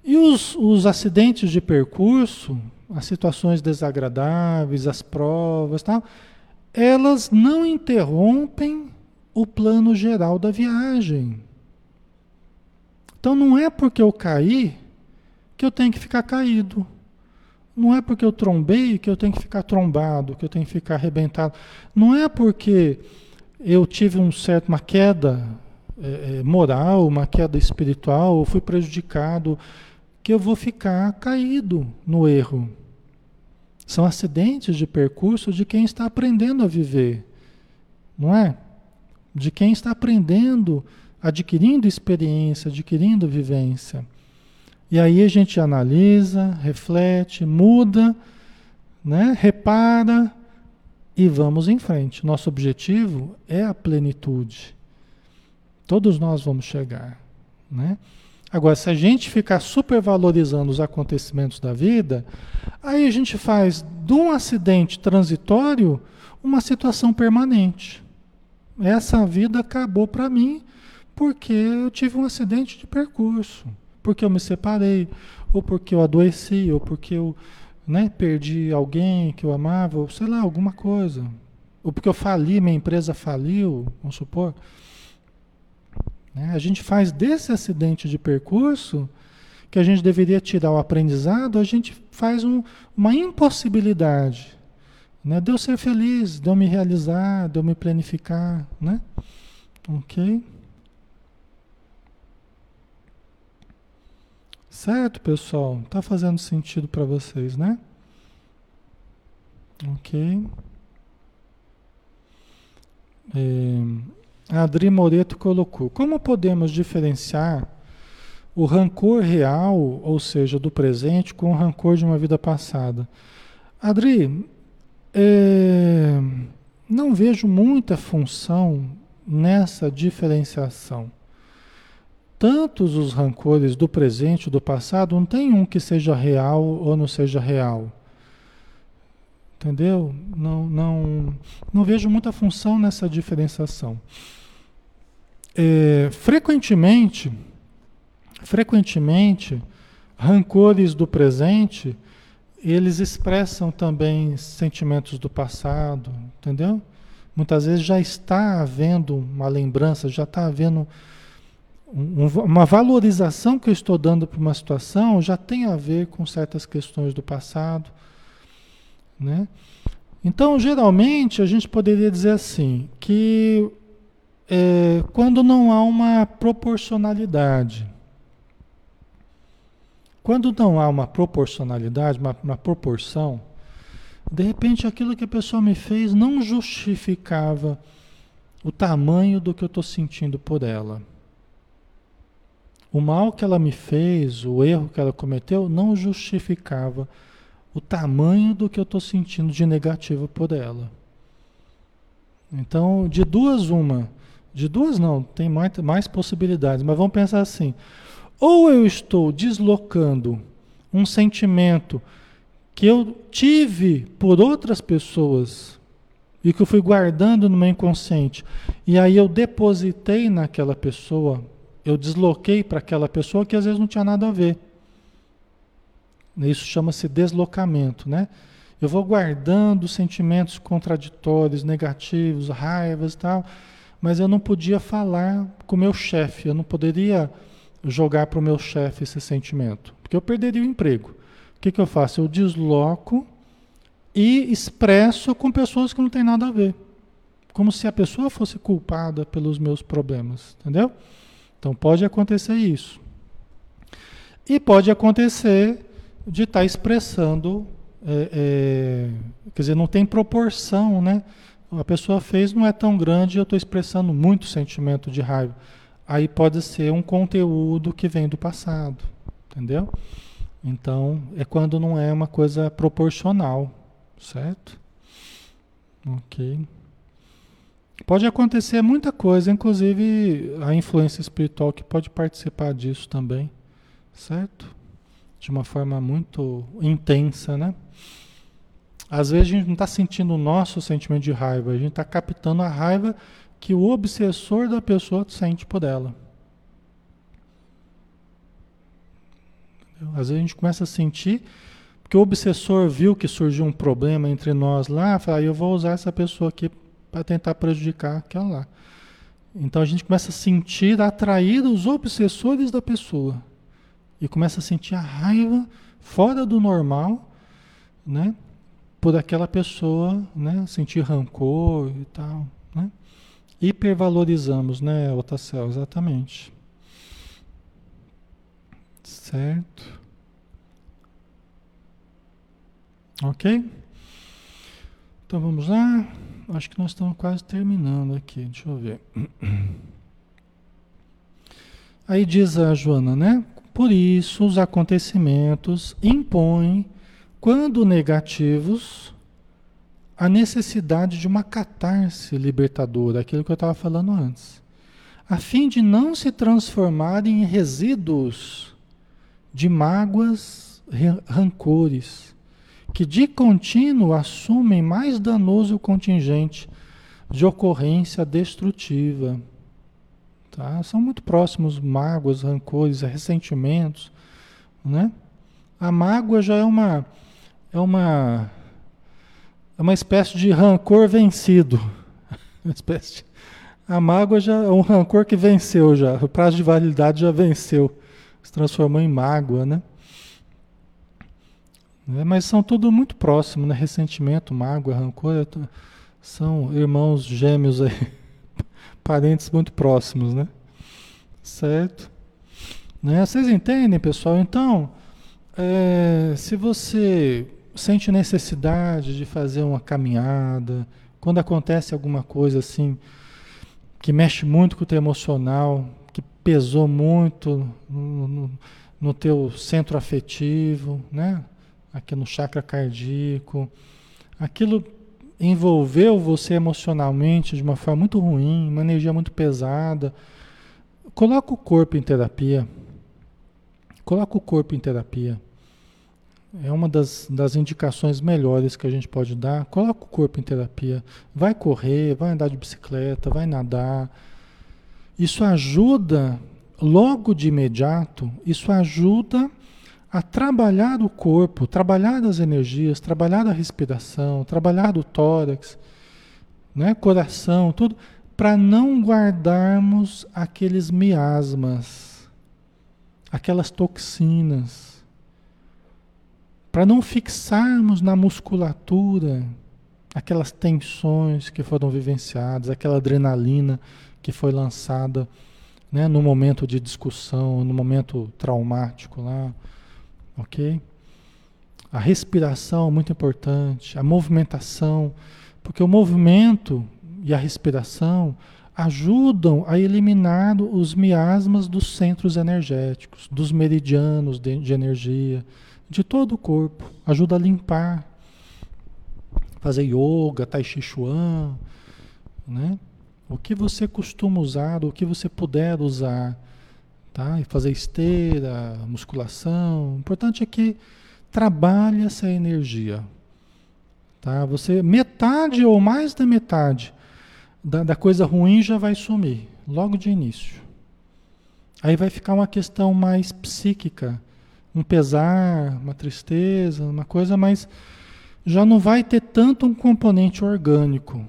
[0.04, 2.60] E os, os acidentes de percurso,
[2.94, 6.04] as situações desagradáveis, as provas, tal,
[6.74, 8.90] elas não interrompem
[9.34, 11.42] o plano geral da viagem.
[13.20, 14.78] Então não é porque eu caí
[15.56, 16.86] que eu tenho que ficar caído.
[17.76, 20.72] Não é porque eu trombei que eu tenho que ficar trombado, que eu tenho que
[20.72, 21.54] ficar arrebentado.
[21.96, 23.00] Não é porque
[23.60, 25.48] eu tive um certo, uma queda
[26.02, 29.58] é, moral, uma queda espiritual, ou fui prejudicado,
[30.24, 32.70] que eu vou ficar caído no erro.
[33.86, 37.26] São acidentes de percurso de quem está aprendendo a viver,
[38.18, 38.56] não é?
[39.34, 40.84] De quem está aprendendo,
[41.22, 44.06] adquirindo experiência, adquirindo vivência.
[44.92, 48.14] E aí a gente analisa, reflete, muda,
[49.04, 49.36] né?
[49.40, 50.30] repara
[51.16, 52.26] e vamos em frente.
[52.26, 54.76] Nosso objetivo é a plenitude.
[55.88, 57.18] Todos nós vamos chegar,
[57.72, 57.98] né?
[58.52, 62.26] Agora, se a gente ficar supervalorizando os acontecimentos da vida,
[62.84, 66.02] aí a gente faz de um acidente transitório
[66.44, 68.04] uma situação permanente.
[68.78, 70.62] Essa vida acabou para mim
[71.16, 73.66] porque eu tive um acidente de percurso,
[74.02, 75.08] porque eu me separei,
[75.54, 77.36] ou porque eu adoeci, ou porque eu
[77.86, 81.26] né, perdi alguém que eu amava, ou sei lá, alguma coisa.
[81.84, 84.54] Ou porque eu fali, minha empresa faliu, vamos supor.
[86.34, 86.52] Né?
[86.54, 89.10] A gente faz desse acidente de percurso,
[89.70, 92.62] que a gente deveria tirar o aprendizado, a gente faz um,
[92.96, 94.58] uma impossibilidade.
[95.24, 95.42] Né?
[95.58, 98.68] Ser feliz, de eu me realizar, de eu me planificar.
[98.80, 99.00] Né?
[99.88, 100.44] Ok?
[104.72, 105.82] Certo, pessoal?
[105.90, 107.78] Tá fazendo sentido para vocês, né?
[109.96, 110.48] Ok.
[113.36, 114.58] É...
[114.58, 117.68] Adri Moreto colocou: como podemos diferenciar
[118.56, 123.06] o rancor real, ou seja, do presente, com o rancor de uma vida passada?
[123.82, 124.50] Adri,
[125.14, 126.18] é,
[126.90, 128.90] não vejo muita função
[129.28, 131.12] nessa diferenciação.
[132.42, 137.08] Tantos os rancores do presente do passado, não tem um que seja real ou não
[137.08, 137.94] seja real.
[139.60, 140.12] Entendeu?
[140.36, 141.36] Não, não,
[141.72, 144.02] não vejo muita função nessa diferenciação.
[145.54, 147.32] É, frequentemente,
[148.42, 149.62] frequentemente,
[150.18, 151.96] rancores do presente,
[152.58, 156.82] eles expressam também sentimentos do passado, entendeu?
[157.36, 160.88] Muitas vezes já está havendo uma lembrança, já está havendo
[161.94, 166.26] um, uma valorização que eu estou dando para uma situação, já tem a ver com
[166.26, 167.90] certas questões do passado,
[169.20, 169.48] né?
[170.24, 173.72] Então, geralmente, a gente poderia dizer assim, que
[174.48, 177.90] é, quando não há uma proporcionalidade.
[180.22, 183.42] Quando não há uma proporcionalidade, uma, uma proporção,
[184.32, 187.80] de repente aquilo que a pessoa me fez não justificava
[188.64, 191.02] o tamanho do que eu estou sentindo por ela.
[192.92, 197.08] O mal que ela me fez, o erro que ela cometeu, não justificava
[197.74, 200.92] o tamanho do que eu estou sentindo de negativo por ela.
[202.52, 204.10] Então, de duas, uma
[204.54, 207.74] de duas não, tem mais, mais possibilidades, mas vamos pensar assim:
[208.40, 210.42] ou eu estou deslocando
[210.94, 212.02] um sentimento
[212.76, 215.80] que eu tive por outras pessoas
[216.44, 218.44] e que eu fui guardando no meu inconsciente,
[218.86, 221.44] e aí eu depositei naquela pessoa,
[221.84, 224.58] eu desloquei para aquela pessoa que às vezes não tinha nada a ver.
[226.38, 228.28] Isso chama-se deslocamento, né?
[228.82, 233.46] Eu vou guardando sentimentos contraditórios, negativos, raivas e tal
[234.02, 237.32] mas eu não podia falar com o meu chefe, eu não poderia
[237.84, 241.12] jogar para o meu chefe esse sentimento, porque eu perderia o emprego.
[241.56, 242.20] O que, que eu faço?
[242.20, 243.26] Eu desloco
[244.16, 246.74] e expresso com pessoas que não têm nada a ver.
[247.54, 250.92] Como se a pessoa fosse culpada pelos meus problemas, entendeu?
[251.62, 253.00] Então pode acontecer isso.
[254.50, 255.86] E pode acontecer
[256.26, 257.68] de estar tá expressando,
[258.04, 259.10] é, é,
[259.54, 261.24] quer dizer, não tem proporção, né?
[261.72, 265.56] A pessoa fez, não é tão grande, eu estou expressando muito sentimento de raiva.
[266.08, 268.98] Aí pode ser um conteúdo que vem do passado,
[269.52, 269.88] entendeu?
[270.64, 273.72] Então, é quando não é uma coisa proporcional,
[274.20, 274.80] certo?
[276.08, 276.60] Ok.
[278.06, 283.50] Pode acontecer muita coisa, inclusive a influência espiritual que pode participar disso também,
[284.12, 284.74] certo?
[285.40, 287.74] De uma forma muito intensa, né?
[289.10, 292.04] Às vezes a gente não está sentindo o nosso sentimento de raiva, a gente está
[292.04, 293.16] captando a raiva
[293.60, 296.16] que o obsessor da pessoa sente por ela.
[300.14, 301.44] Às vezes a gente começa a sentir,
[302.02, 305.74] porque o obsessor viu que surgiu um problema entre nós lá, fala, ah, eu vou
[305.74, 306.72] usar essa pessoa aqui
[307.12, 308.68] para tentar prejudicar aquela lá.
[309.54, 313.44] Então a gente começa a sentir, atrair os obsessores da pessoa.
[314.20, 315.68] E começa a sentir a raiva
[316.00, 317.30] fora do normal,
[318.06, 318.34] né?
[319.00, 320.66] Por aquela pessoa, né?
[320.68, 322.90] Sentir rancor e tal, né?
[323.60, 325.68] Hipervalorizamos, né, Otacel?
[325.68, 326.54] Exatamente.
[329.04, 330.00] Certo.
[333.24, 333.70] Ok?
[335.26, 336.08] Então vamos lá.
[336.54, 338.46] Acho que nós estamos quase terminando aqui.
[338.46, 339.00] Deixa eu ver.
[342.08, 343.44] Aí diz a Joana, né?
[343.74, 346.86] Por isso os acontecimentos impõem,
[347.40, 349.14] quando negativos,
[350.18, 354.62] a necessidade de uma catarse libertadora, aquilo que eu estava falando antes,
[355.30, 358.76] a fim de não se transformarem em resíduos
[359.54, 360.84] de mágoas,
[361.26, 362.36] rancores
[362.94, 366.70] que de contínuo assumem mais danoso contingente
[367.30, 369.40] de ocorrência destrutiva.
[370.52, 370.84] Tá?
[370.84, 374.12] São muito próximos mágoas, rancores, ressentimentos.
[374.84, 375.12] Né?
[375.80, 377.06] A mágoa já é uma,
[377.72, 378.52] é uma,
[379.78, 381.80] é uma espécie de rancor vencido.
[382.64, 383.26] Uma espécie de,
[383.88, 386.14] a mágoa já é um rancor que venceu já.
[386.22, 387.92] O prazo de validade já venceu.
[388.44, 389.82] Se transformou em mágoa, né?
[392.12, 392.24] Né?
[392.26, 393.74] Mas são tudo muito próximo, né?
[393.74, 395.48] Ressentimento, mágoa, rancor,
[396.22, 397.96] são irmãos gêmeos aí,
[399.02, 400.48] parentes muito próximos, né?
[401.42, 402.12] Certo?
[403.02, 403.26] Né?
[403.26, 404.38] Vocês entendem, pessoal?
[404.38, 404.92] Então,
[405.58, 410.86] é, se você sente necessidade de fazer uma caminhada,
[411.20, 412.98] quando acontece alguma coisa assim
[414.02, 418.52] que mexe muito com o teu emocional, que pesou muito no, no,
[419.00, 421.44] no teu centro afetivo, né?
[421.94, 423.70] Aqui no chakra cardíaco,
[424.40, 424.84] aquilo
[425.40, 430.14] envolveu você emocionalmente de uma forma muito ruim, uma energia muito pesada.
[431.16, 432.68] Coloca o corpo em terapia.
[434.06, 435.42] Coloca o corpo em terapia.
[436.64, 439.66] É uma das, das indicações melhores que a gente pode dar.
[439.66, 441.04] Coloca o corpo em terapia.
[441.34, 444.12] Vai correr, vai andar de bicicleta, vai nadar.
[445.18, 446.40] Isso ajuda,
[446.82, 449.50] logo de imediato, isso ajuda
[450.12, 455.80] a trabalhar o corpo, trabalhar as energias, trabalhar a respiração, trabalhar o tórax,
[456.76, 457.96] né, coração, tudo,
[458.36, 462.30] para não guardarmos aqueles miasmas,
[463.32, 465.02] aquelas toxinas,
[466.72, 469.46] para não fixarmos na musculatura
[470.14, 473.80] aquelas tensões que foram vivenciadas, aquela adrenalina
[474.22, 475.28] que foi lançada
[475.90, 479.54] né, no momento de discussão, no momento traumático lá
[480.42, 480.82] ok?
[481.92, 485.14] A respiração é muito importante, a movimentação,
[485.64, 486.86] porque o movimento
[487.24, 488.36] e a respiração
[488.76, 495.46] ajudam a eliminar os miasmas dos centros energéticos, dos meridianos de, de energia,
[495.90, 496.90] de todo o corpo.
[497.06, 498.08] Ajuda a limpar.
[499.60, 501.56] Fazer yoga, tai chi chuan,
[502.48, 502.80] né?
[503.30, 506.36] O que você costuma usar, o que você puder usar
[507.14, 507.40] tá?
[507.40, 509.96] E fazer esteira, musculação.
[509.96, 510.78] O importante é que
[511.32, 513.04] trabalhe essa energia,
[514.20, 514.46] tá?
[514.46, 516.94] Você metade ou mais da metade
[517.64, 520.62] da, da coisa ruim já vai sumir logo de início.
[521.82, 524.22] Aí vai ficar uma questão mais psíquica,
[524.74, 527.68] um pesar, uma tristeza, uma coisa mais
[528.46, 531.26] já não vai ter tanto um componente orgânico,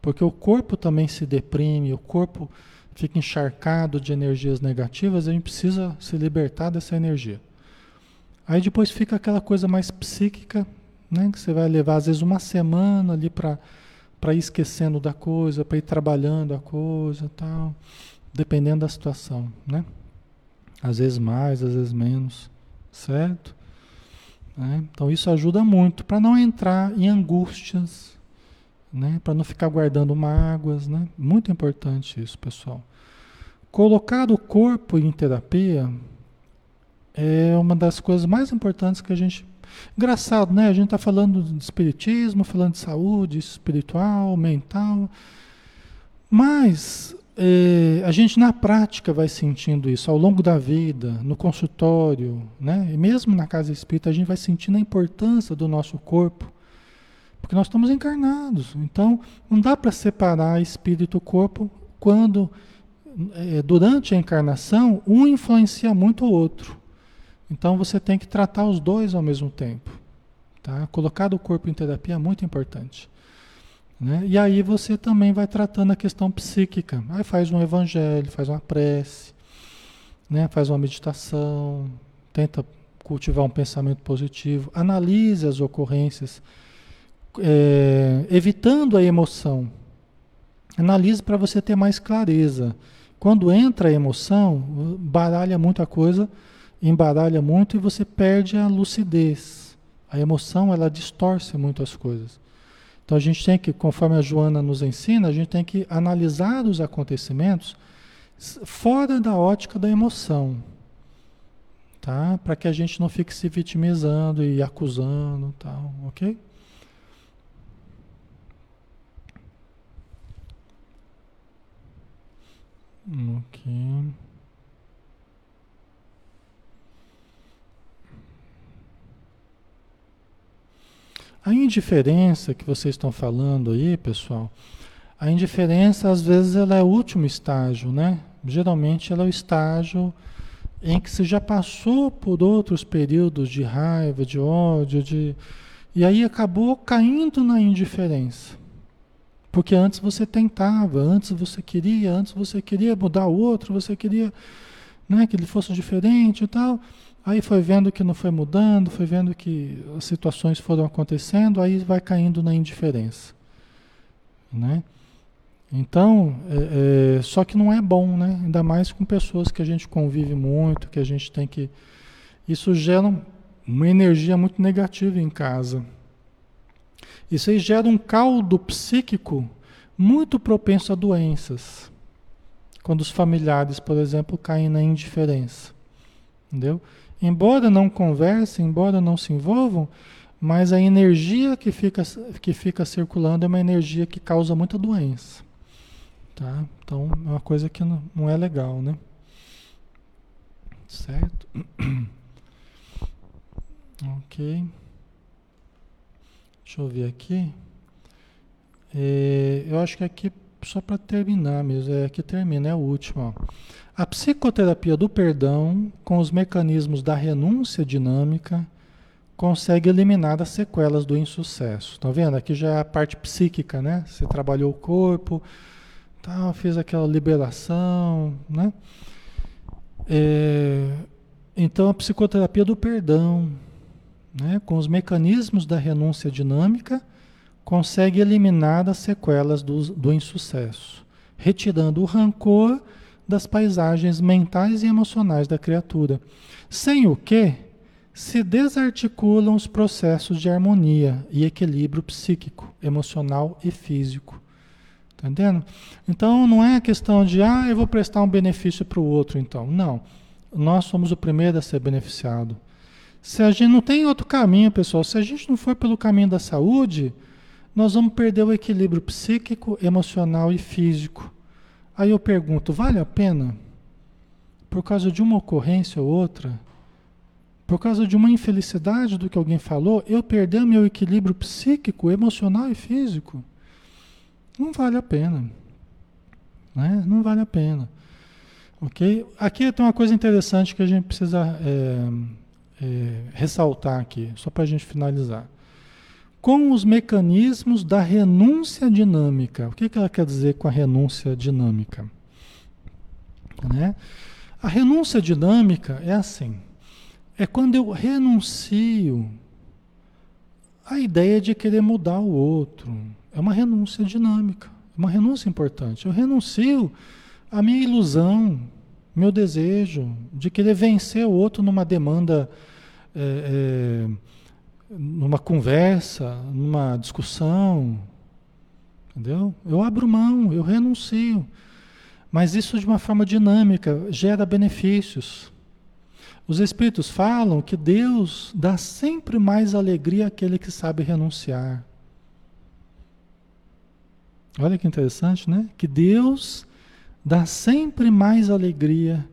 [0.00, 2.50] porque o corpo também se deprime, o corpo
[2.94, 7.40] fica encharcado de energias negativas, a gente precisa se libertar dessa energia.
[8.46, 10.66] Aí depois fica aquela coisa mais psíquica,
[11.10, 13.58] né, que você vai levar às vezes uma semana ali para
[14.24, 17.74] para ir esquecendo da coisa, para ir trabalhando a coisa, tal,
[18.32, 19.84] dependendo da situação, né?
[20.82, 22.50] Às vezes mais, às vezes menos,
[22.90, 23.54] certo?
[24.56, 24.82] Né?
[24.90, 28.16] Então isso ajuda muito para não entrar em angústias,
[28.94, 29.20] né?
[29.22, 30.86] para não ficar guardando mágoas.
[30.86, 31.08] Né?
[31.18, 32.82] Muito importante isso, pessoal.
[33.70, 35.90] Colocar o corpo em terapia
[37.12, 39.44] é uma das coisas mais importantes que a gente.
[39.98, 40.68] Engraçado, né?
[40.68, 45.10] A gente está falando de espiritismo, falando de saúde espiritual, mental.
[46.30, 52.48] Mas é, a gente na prática vai sentindo isso ao longo da vida, no consultório,
[52.60, 52.88] né?
[52.92, 56.52] E mesmo na casa espírita, a gente vai sentindo a importância do nosso corpo,
[57.44, 58.74] porque nós estamos encarnados.
[58.74, 59.20] Então,
[59.50, 61.70] não dá para separar espírito e corpo
[62.00, 62.50] quando,
[63.34, 66.74] é, durante a encarnação, um influencia muito o outro.
[67.50, 69.90] Então, você tem que tratar os dois ao mesmo tempo.
[70.62, 70.86] Tá?
[70.86, 73.10] Colocar o corpo em terapia é muito importante.
[74.00, 74.24] Né?
[74.26, 77.04] E aí você também vai tratando a questão psíquica.
[77.10, 79.34] Aí faz um evangelho, faz uma prece,
[80.30, 80.48] né?
[80.48, 81.90] faz uma meditação,
[82.32, 82.64] tenta
[83.04, 86.40] cultivar um pensamento positivo, analise as ocorrências,
[87.40, 89.70] é, evitando a emoção.
[90.76, 92.74] Analise para você ter mais clareza.
[93.18, 96.28] Quando entra a emoção, baralha muita coisa,
[96.82, 99.76] embaralha muito e você perde a lucidez.
[100.10, 102.38] A emoção ela distorce muito as coisas.
[103.04, 106.64] Então a gente tem que, conforme a Joana nos ensina, a gente tem que analisar
[106.64, 107.76] os acontecimentos
[108.64, 110.56] fora da ótica da emoção,
[112.00, 112.38] tá?
[112.42, 116.36] Para que a gente não fique se vitimizando e acusando, tal, ok?
[123.06, 124.12] Ok.
[131.44, 134.50] A indiferença que vocês estão falando aí, pessoal,
[135.20, 138.18] a indiferença às vezes ela é o último estágio, né?
[138.46, 140.12] Geralmente ela é o estágio
[140.82, 145.36] em que você já passou por outros períodos de raiva, de ódio, de
[145.94, 148.63] e aí acabou caindo na indiferença.
[149.54, 154.32] Porque antes você tentava, antes você queria, antes você queria mudar o outro, você queria
[155.08, 156.80] né, que ele fosse diferente e tal.
[157.24, 161.78] Aí foi vendo que não foi mudando, foi vendo que as situações foram acontecendo, aí
[161.78, 163.32] vai caindo na indiferença.
[164.52, 164.82] Né?
[165.72, 168.40] Então, é, é, só que não é bom, né?
[168.42, 171.70] Ainda mais com pessoas que a gente convive muito, que a gente tem que.
[172.48, 173.14] Isso gera
[173.64, 175.84] uma energia muito negativa em casa.
[177.30, 179.48] Isso aí gera um caldo psíquico
[179.96, 181.90] muito propenso a doenças.
[182.82, 185.72] Quando os familiares, por exemplo, caem na indiferença.
[186.52, 186.80] Entendeu?
[187.26, 189.88] embora não conversem, embora não se envolvam,
[190.40, 192.02] mas a energia que fica,
[192.40, 195.42] que fica circulando é uma energia que causa muita doença.
[196.34, 196.64] Tá?
[196.84, 198.96] Então é uma coisa que não, não é legal, né?
[200.86, 201.48] Certo?
[204.18, 204.64] ok.
[206.64, 207.52] Deixa eu ver aqui.
[208.94, 213.34] É, eu acho que aqui, só para terminar mesmo, é aqui termina, é o último.
[213.96, 218.66] A psicoterapia do perdão, com os mecanismos da renúncia dinâmica,
[219.36, 221.92] consegue eliminar as sequelas do insucesso.
[221.92, 222.36] Estão tá vendo?
[222.36, 224.04] Aqui já é a parte psíquica, né?
[224.06, 225.42] Você trabalhou o corpo,
[226.22, 228.72] tal, fez aquela liberação, né?
[230.08, 230.88] É,
[231.56, 233.50] então, a psicoterapia do perdão,
[234.40, 234.60] né?
[234.64, 237.02] com os mecanismos da renúncia dinâmica,
[237.64, 241.04] consegue eliminar as sequelas do, do insucesso,
[241.36, 242.82] retirando o rancor
[243.26, 246.20] das paisagens mentais e emocionais da criatura,
[246.68, 247.54] sem o que
[248.12, 254.40] se desarticulam os processos de harmonia e equilíbrio psíquico, emocional e físico.
[255.16, 255.64] Tá entendendo?
[256.06, 259.38] Então não é a questão de, ah, eu vou prestar um benefício para o outro,
[259.38, 259.66] então.
[259.66, 260.02] Não.
[260.54, 262.56] Nós somos o primeiro a ser beneficiado.
[263.24, 266.28] Se a gente não tem outro caminho, pessoal, se a gente não for pelo caminho
[266.28, 267.10] da saúde,
[267.74, 271.32] nós vamos perder o equilíbrio psíquico, emocional e físico.
[271.96, 273.56] Aí eu pergunto, vale a pena?
[274.68, 276.60] Por causa de uma ocorrência ou outra?
[277.66, 282.70] Por causa de uma infelicidade do que alguém falou, eu perder meu equilíbrio psíquico, emocional
[282.70, 283.42] e físico?
[284.58, 285.50] Não vale a pena.
[286.74, 287.02] Né?
[287.06, 287.88] Não vale a pena.
[288.78, 289.24] Ok?
[289.38, 292.06] Aqui tem uma coisa interessante que a gente precisa é,
[292.80, 295.48] é, ressaltar aqui, só para a gente finalizar
[296.44, 299.68] com os mecanismos da renúncia dinâmica.
[299.68, 302.04] O que, que ela quer dizer com a renúncia dinâmica?
[303.72, 303.96] Né?
[304.62, 306.56] A renúncia dinâmica é assim:
[307.38, 309.26] é quando eu renuncio
[310.84, 312.94] à ideia de querer mudar o outro.
[313.32, 316.04] É uma renúncia dinâmica, uma renúncia importante.
[316.04, 316.92] Eu renuncio
[317.50, 318.60] à minha ilusão,
[319.14, 322.50] meu desejo de querer vencer o outro numa demanda
[323.14, 324.34] é, é,
[324.90, 327.98] numa conversa, numa discussão,
[329.10, 329.54] entendeu?
[329.64, 331.46] Eu abro mão, eu renuncio.
[332.30, 335.52] Mas isso de uma forma dinâmica gera benefícios.
[336.46, 341.84] Os Espíritos falam que Deus dá sempre mais alegria àquele que sabe renunciar.
[344.58, 345.68] Olha que interessante, né?
[345.76, 346.66] Que Deus
[347.24, 349.26] dá sempre mais alegria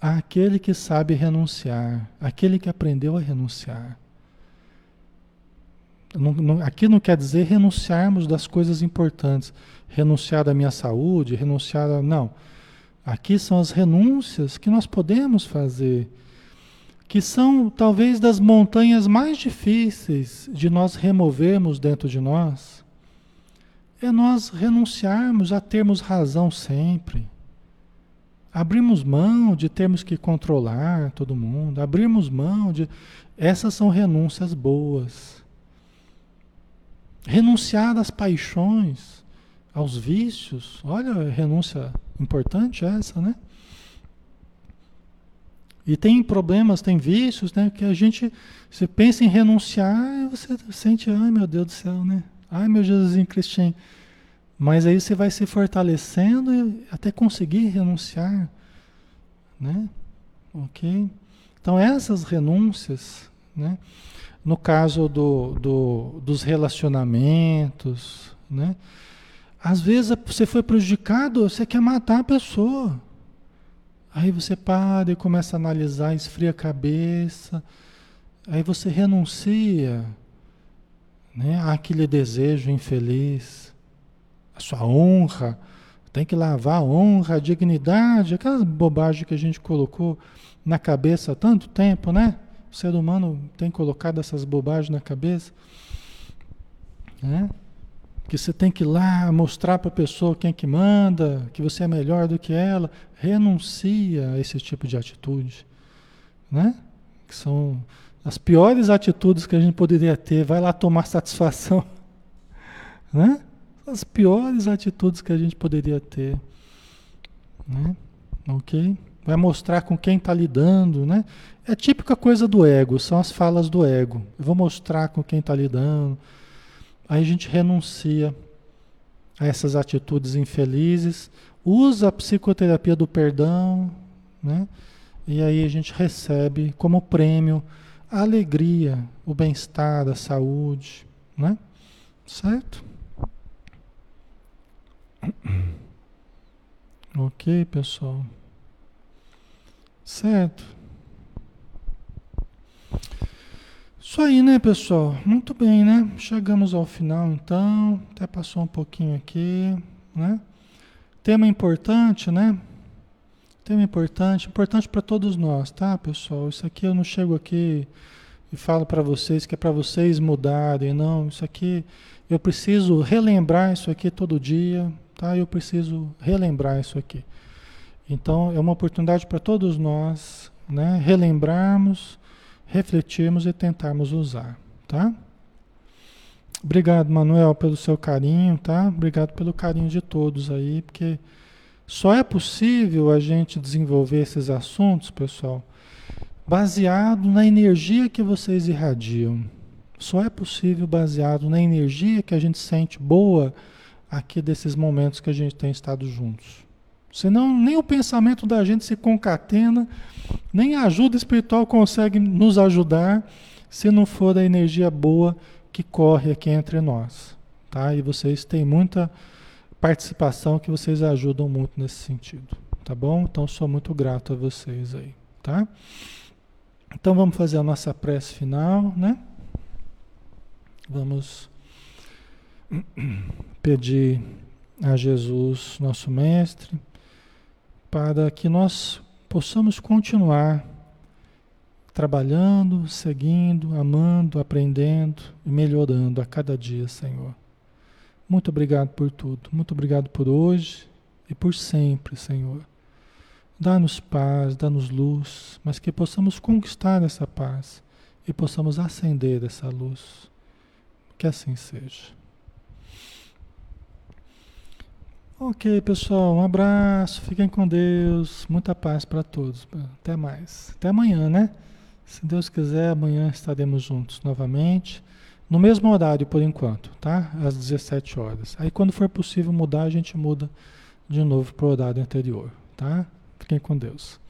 [0.00, 3.98] àquele que sabe renunciar, aquele que aprendeu a renunciar.
[6.14, 9.52] Não, não, aqui não quer dizer renunciarmos das coisas importantes,
[9.88, 12.00] renunciar da minha saúde, renunciar a.
[12.00, 12.30] Não.
[13.04, 16.08] Aqui são as renúncias que nós podemos fazer,
[17.06, 22.84] que são talvez das montanhas mais difíceis de nós removermos dentro de nós
[24.06, 27.26] é nós renunciarmos a termos razão sempre.
[28.54, 32.88] Abrimos mão de termos que controlar todo mundo, abrimos mão de.
[33.36, 35.42] Essas são renúncias boas.
[37.26, 39.24] Renunciar às paixões,
[39.74, 40.78] aos vícios.
[40.84, 43.34] Olha renúncia importante essa, né?
[45.84, 47.72] E tem problemas, tem vícios, né?
[47.74, 48.32] Que a gente,
[48.70, 52.22] você pensa em renunciar, você sente, ai meu Deus do céu, né?
[52.48, 53.74] Ai meu Jesusinho Cristiano.
[54.58, 58.48] Mas aí você vai se fortalecendo até conseguir renunciar,
[59.60, 59.88] né?
[60.52, 61.10] Ok?
[61.60, 63.76] Então essas renúncias, né?
[64.44, 68.76] No caso do, do, dos relacionamentos, né?
[69.62, 73.00] Às vezes você foi prejudicado, você quer matar a pessoa.
[74.14, 77.62] Aí você para e começa a analisar, esfria a cabeça.
[78.46, 80.04] Aí você renuncia
[81.34, 83.73] né, àquele desejo infeliz
[84.54, 85.58] a sua honra,
[86.14, 90.16] tem que lavar a honra, a dignidade, aquelas bobagens que a gente colocou
[90.64, 92.36] na cabeça há tanto tempo, né?
[92.70, 95.52] O ser humano tem colocado essas bobagens na cabeça,
[97.20, 97.50] né?
[98.28, 101.82] Que você tem que ir lá mostrar para a pessoa quem que manda, que você
[101.82, 102.90] é melhor do que ela.
[103.16, 105.66] Renuncia a esse tipo de atitude,
[106.50, 106.76] né?
[107.26, 107.82] Que são
[108.24, 110.44] as piores atitudes que a gente poderia ter.
[110.44, 111.84] Vai lá tomar satisfação,
[113.12, 113.40] né?
[113.86, 116.38] As piores atitudes que a gente poderia ter.
[117.66, 117.96] Né?
[118.48, 118.96] Ok?
[119.24, 121.24] Vai mostrar com quem está lidando, né?
[121.66, 124.22] É típica coisa do ego, são as falas do ego.
[124.38, 126.18] Eu vou mostrar com quem está lidando.
[127.08, 128.34] Aí a gente renuncia
[129.38, 131.30] a essas atitudes infelizes,
[131.64, 133.90] usa a psicoterapia do perdão,
[134.42, 134.68] né?
[135.26, 137.62] E aí a gente recebe como prêmio
[138.10, 141.06] a alegria, o bem-estar, a saúde,
[141.36, 141.56] né?
[142.26, 142.83] Certo?
[147.16, 148.24] Ok, pessoal.
[150.04, 150.64] Certo.
[154.00, 155.16] Isso aí, né, pessoal?
[155.24, 156.10] Muito bem, né?
[156.18, 158.02] Chegamos ao final, então.
[158.10, 159.76] Até passou um pouquinho aqui,
[160.14, 160.40] né?
[161.22, 162.58] Tema importante, né?
[163.64, 166.50] Tema importante, importante para todos nós, tá, pessoal?
[166.50, 167.88] Isso aqui eu não chego aqui
[168.52, 171.28] e falo para vocês que é para vocês mudarem, não.
[171.28, 171.82] Isso aqui
[172.28, 175.36] eu preciso relembrar isso aqui todo dia, tá?
[175.36, 177.24] Eu preciso relembrar isso aqui.
[178.08, 181.00] Então é uma oportunidade para todos nós, né?
[181.02, 182.18] Relembrarmos,
[182.66, 185.14] refletirmos e tentarmos usar, tá?
[186.62, 188.88] Obrigado, Manuel, pelo seu carinho, tá?
[188.88, 191.18] Obrigado pelo carinho de todos aí, porque
[191.86, 195.62] só é possível a gente desenvolver esses assuntos, pessoal,
[196.46, 199.44] baseado na energia que vocês irradiam.
[199.98, 203.54] Só é possível baseado na energia que a gente sente boa
[204.16, 206.64] aqui desses momentos que a gente tem estado juntos.
[207.12, 209.86] Senão nem o pensamento da gente se concatena,
[210.52, 213.24] nem a ajuda espiritual consegue nos ajudar
[213.70, 215.36] se não for a energia boa
[215.72, 217.36] que corre aqui entre nós.
[217.70, 217.94] Tá?
[217.94, 219.10] E vocês têm muita
[219.80, 222.56] participação que vocês ajudam muito nesse sentido.
[222.84, 223.22] Tá bom?
[223.22, 225.14] Então sou muito grato a vocês aí.
[225.42, 225.66] Tá?
[226.94, 229.18] Então vamos fazer a nossa prece final, né?
[230.88, 231.48] Vamos
[233.64, 234.20] pedir
[234.82, 236.78] a Jesus, nosso Mestre,
[237.90, 240.62] para que nós possamos continuar
[241.94, 247.34] trabalhando, seguindo, amando, aprendendo e melhorando a cada dia, Senhor.
[248.28, 250.86] Muito obrigado por tudo, muito obrigado por hoje
[251.26, 252.60] e por sempre, Senhor.
[253.58, 257.82] Dá-nos paz, dá-nos luz, mas que possamos conquistar essa paz
[258.28, 260.30] e possamos acender essa luz.
[261.16, 262.23] Que assim seja.
[265.38, 269.66] Ok, pessoal, um abraço, fiquem com Deus, muita paz para todos.
[270.00, 270.72] Até mais.
[270.76, 271.50] Até amanhã, né?
[272.06, 275.02] Se Deus quiser, amanhã estaremos juntos novamente.
[275.50, 277.32] No mesmo horário, por enquanto, tá?
[277.44, 278.56] Às 17 horas.
[278.60, 280.48] Aí, quando for possível mudar, a gente muda
[281.08, 283.04] de novo para o horário anterior, tá?
[283.40, 284.20] Fiquem com Deus.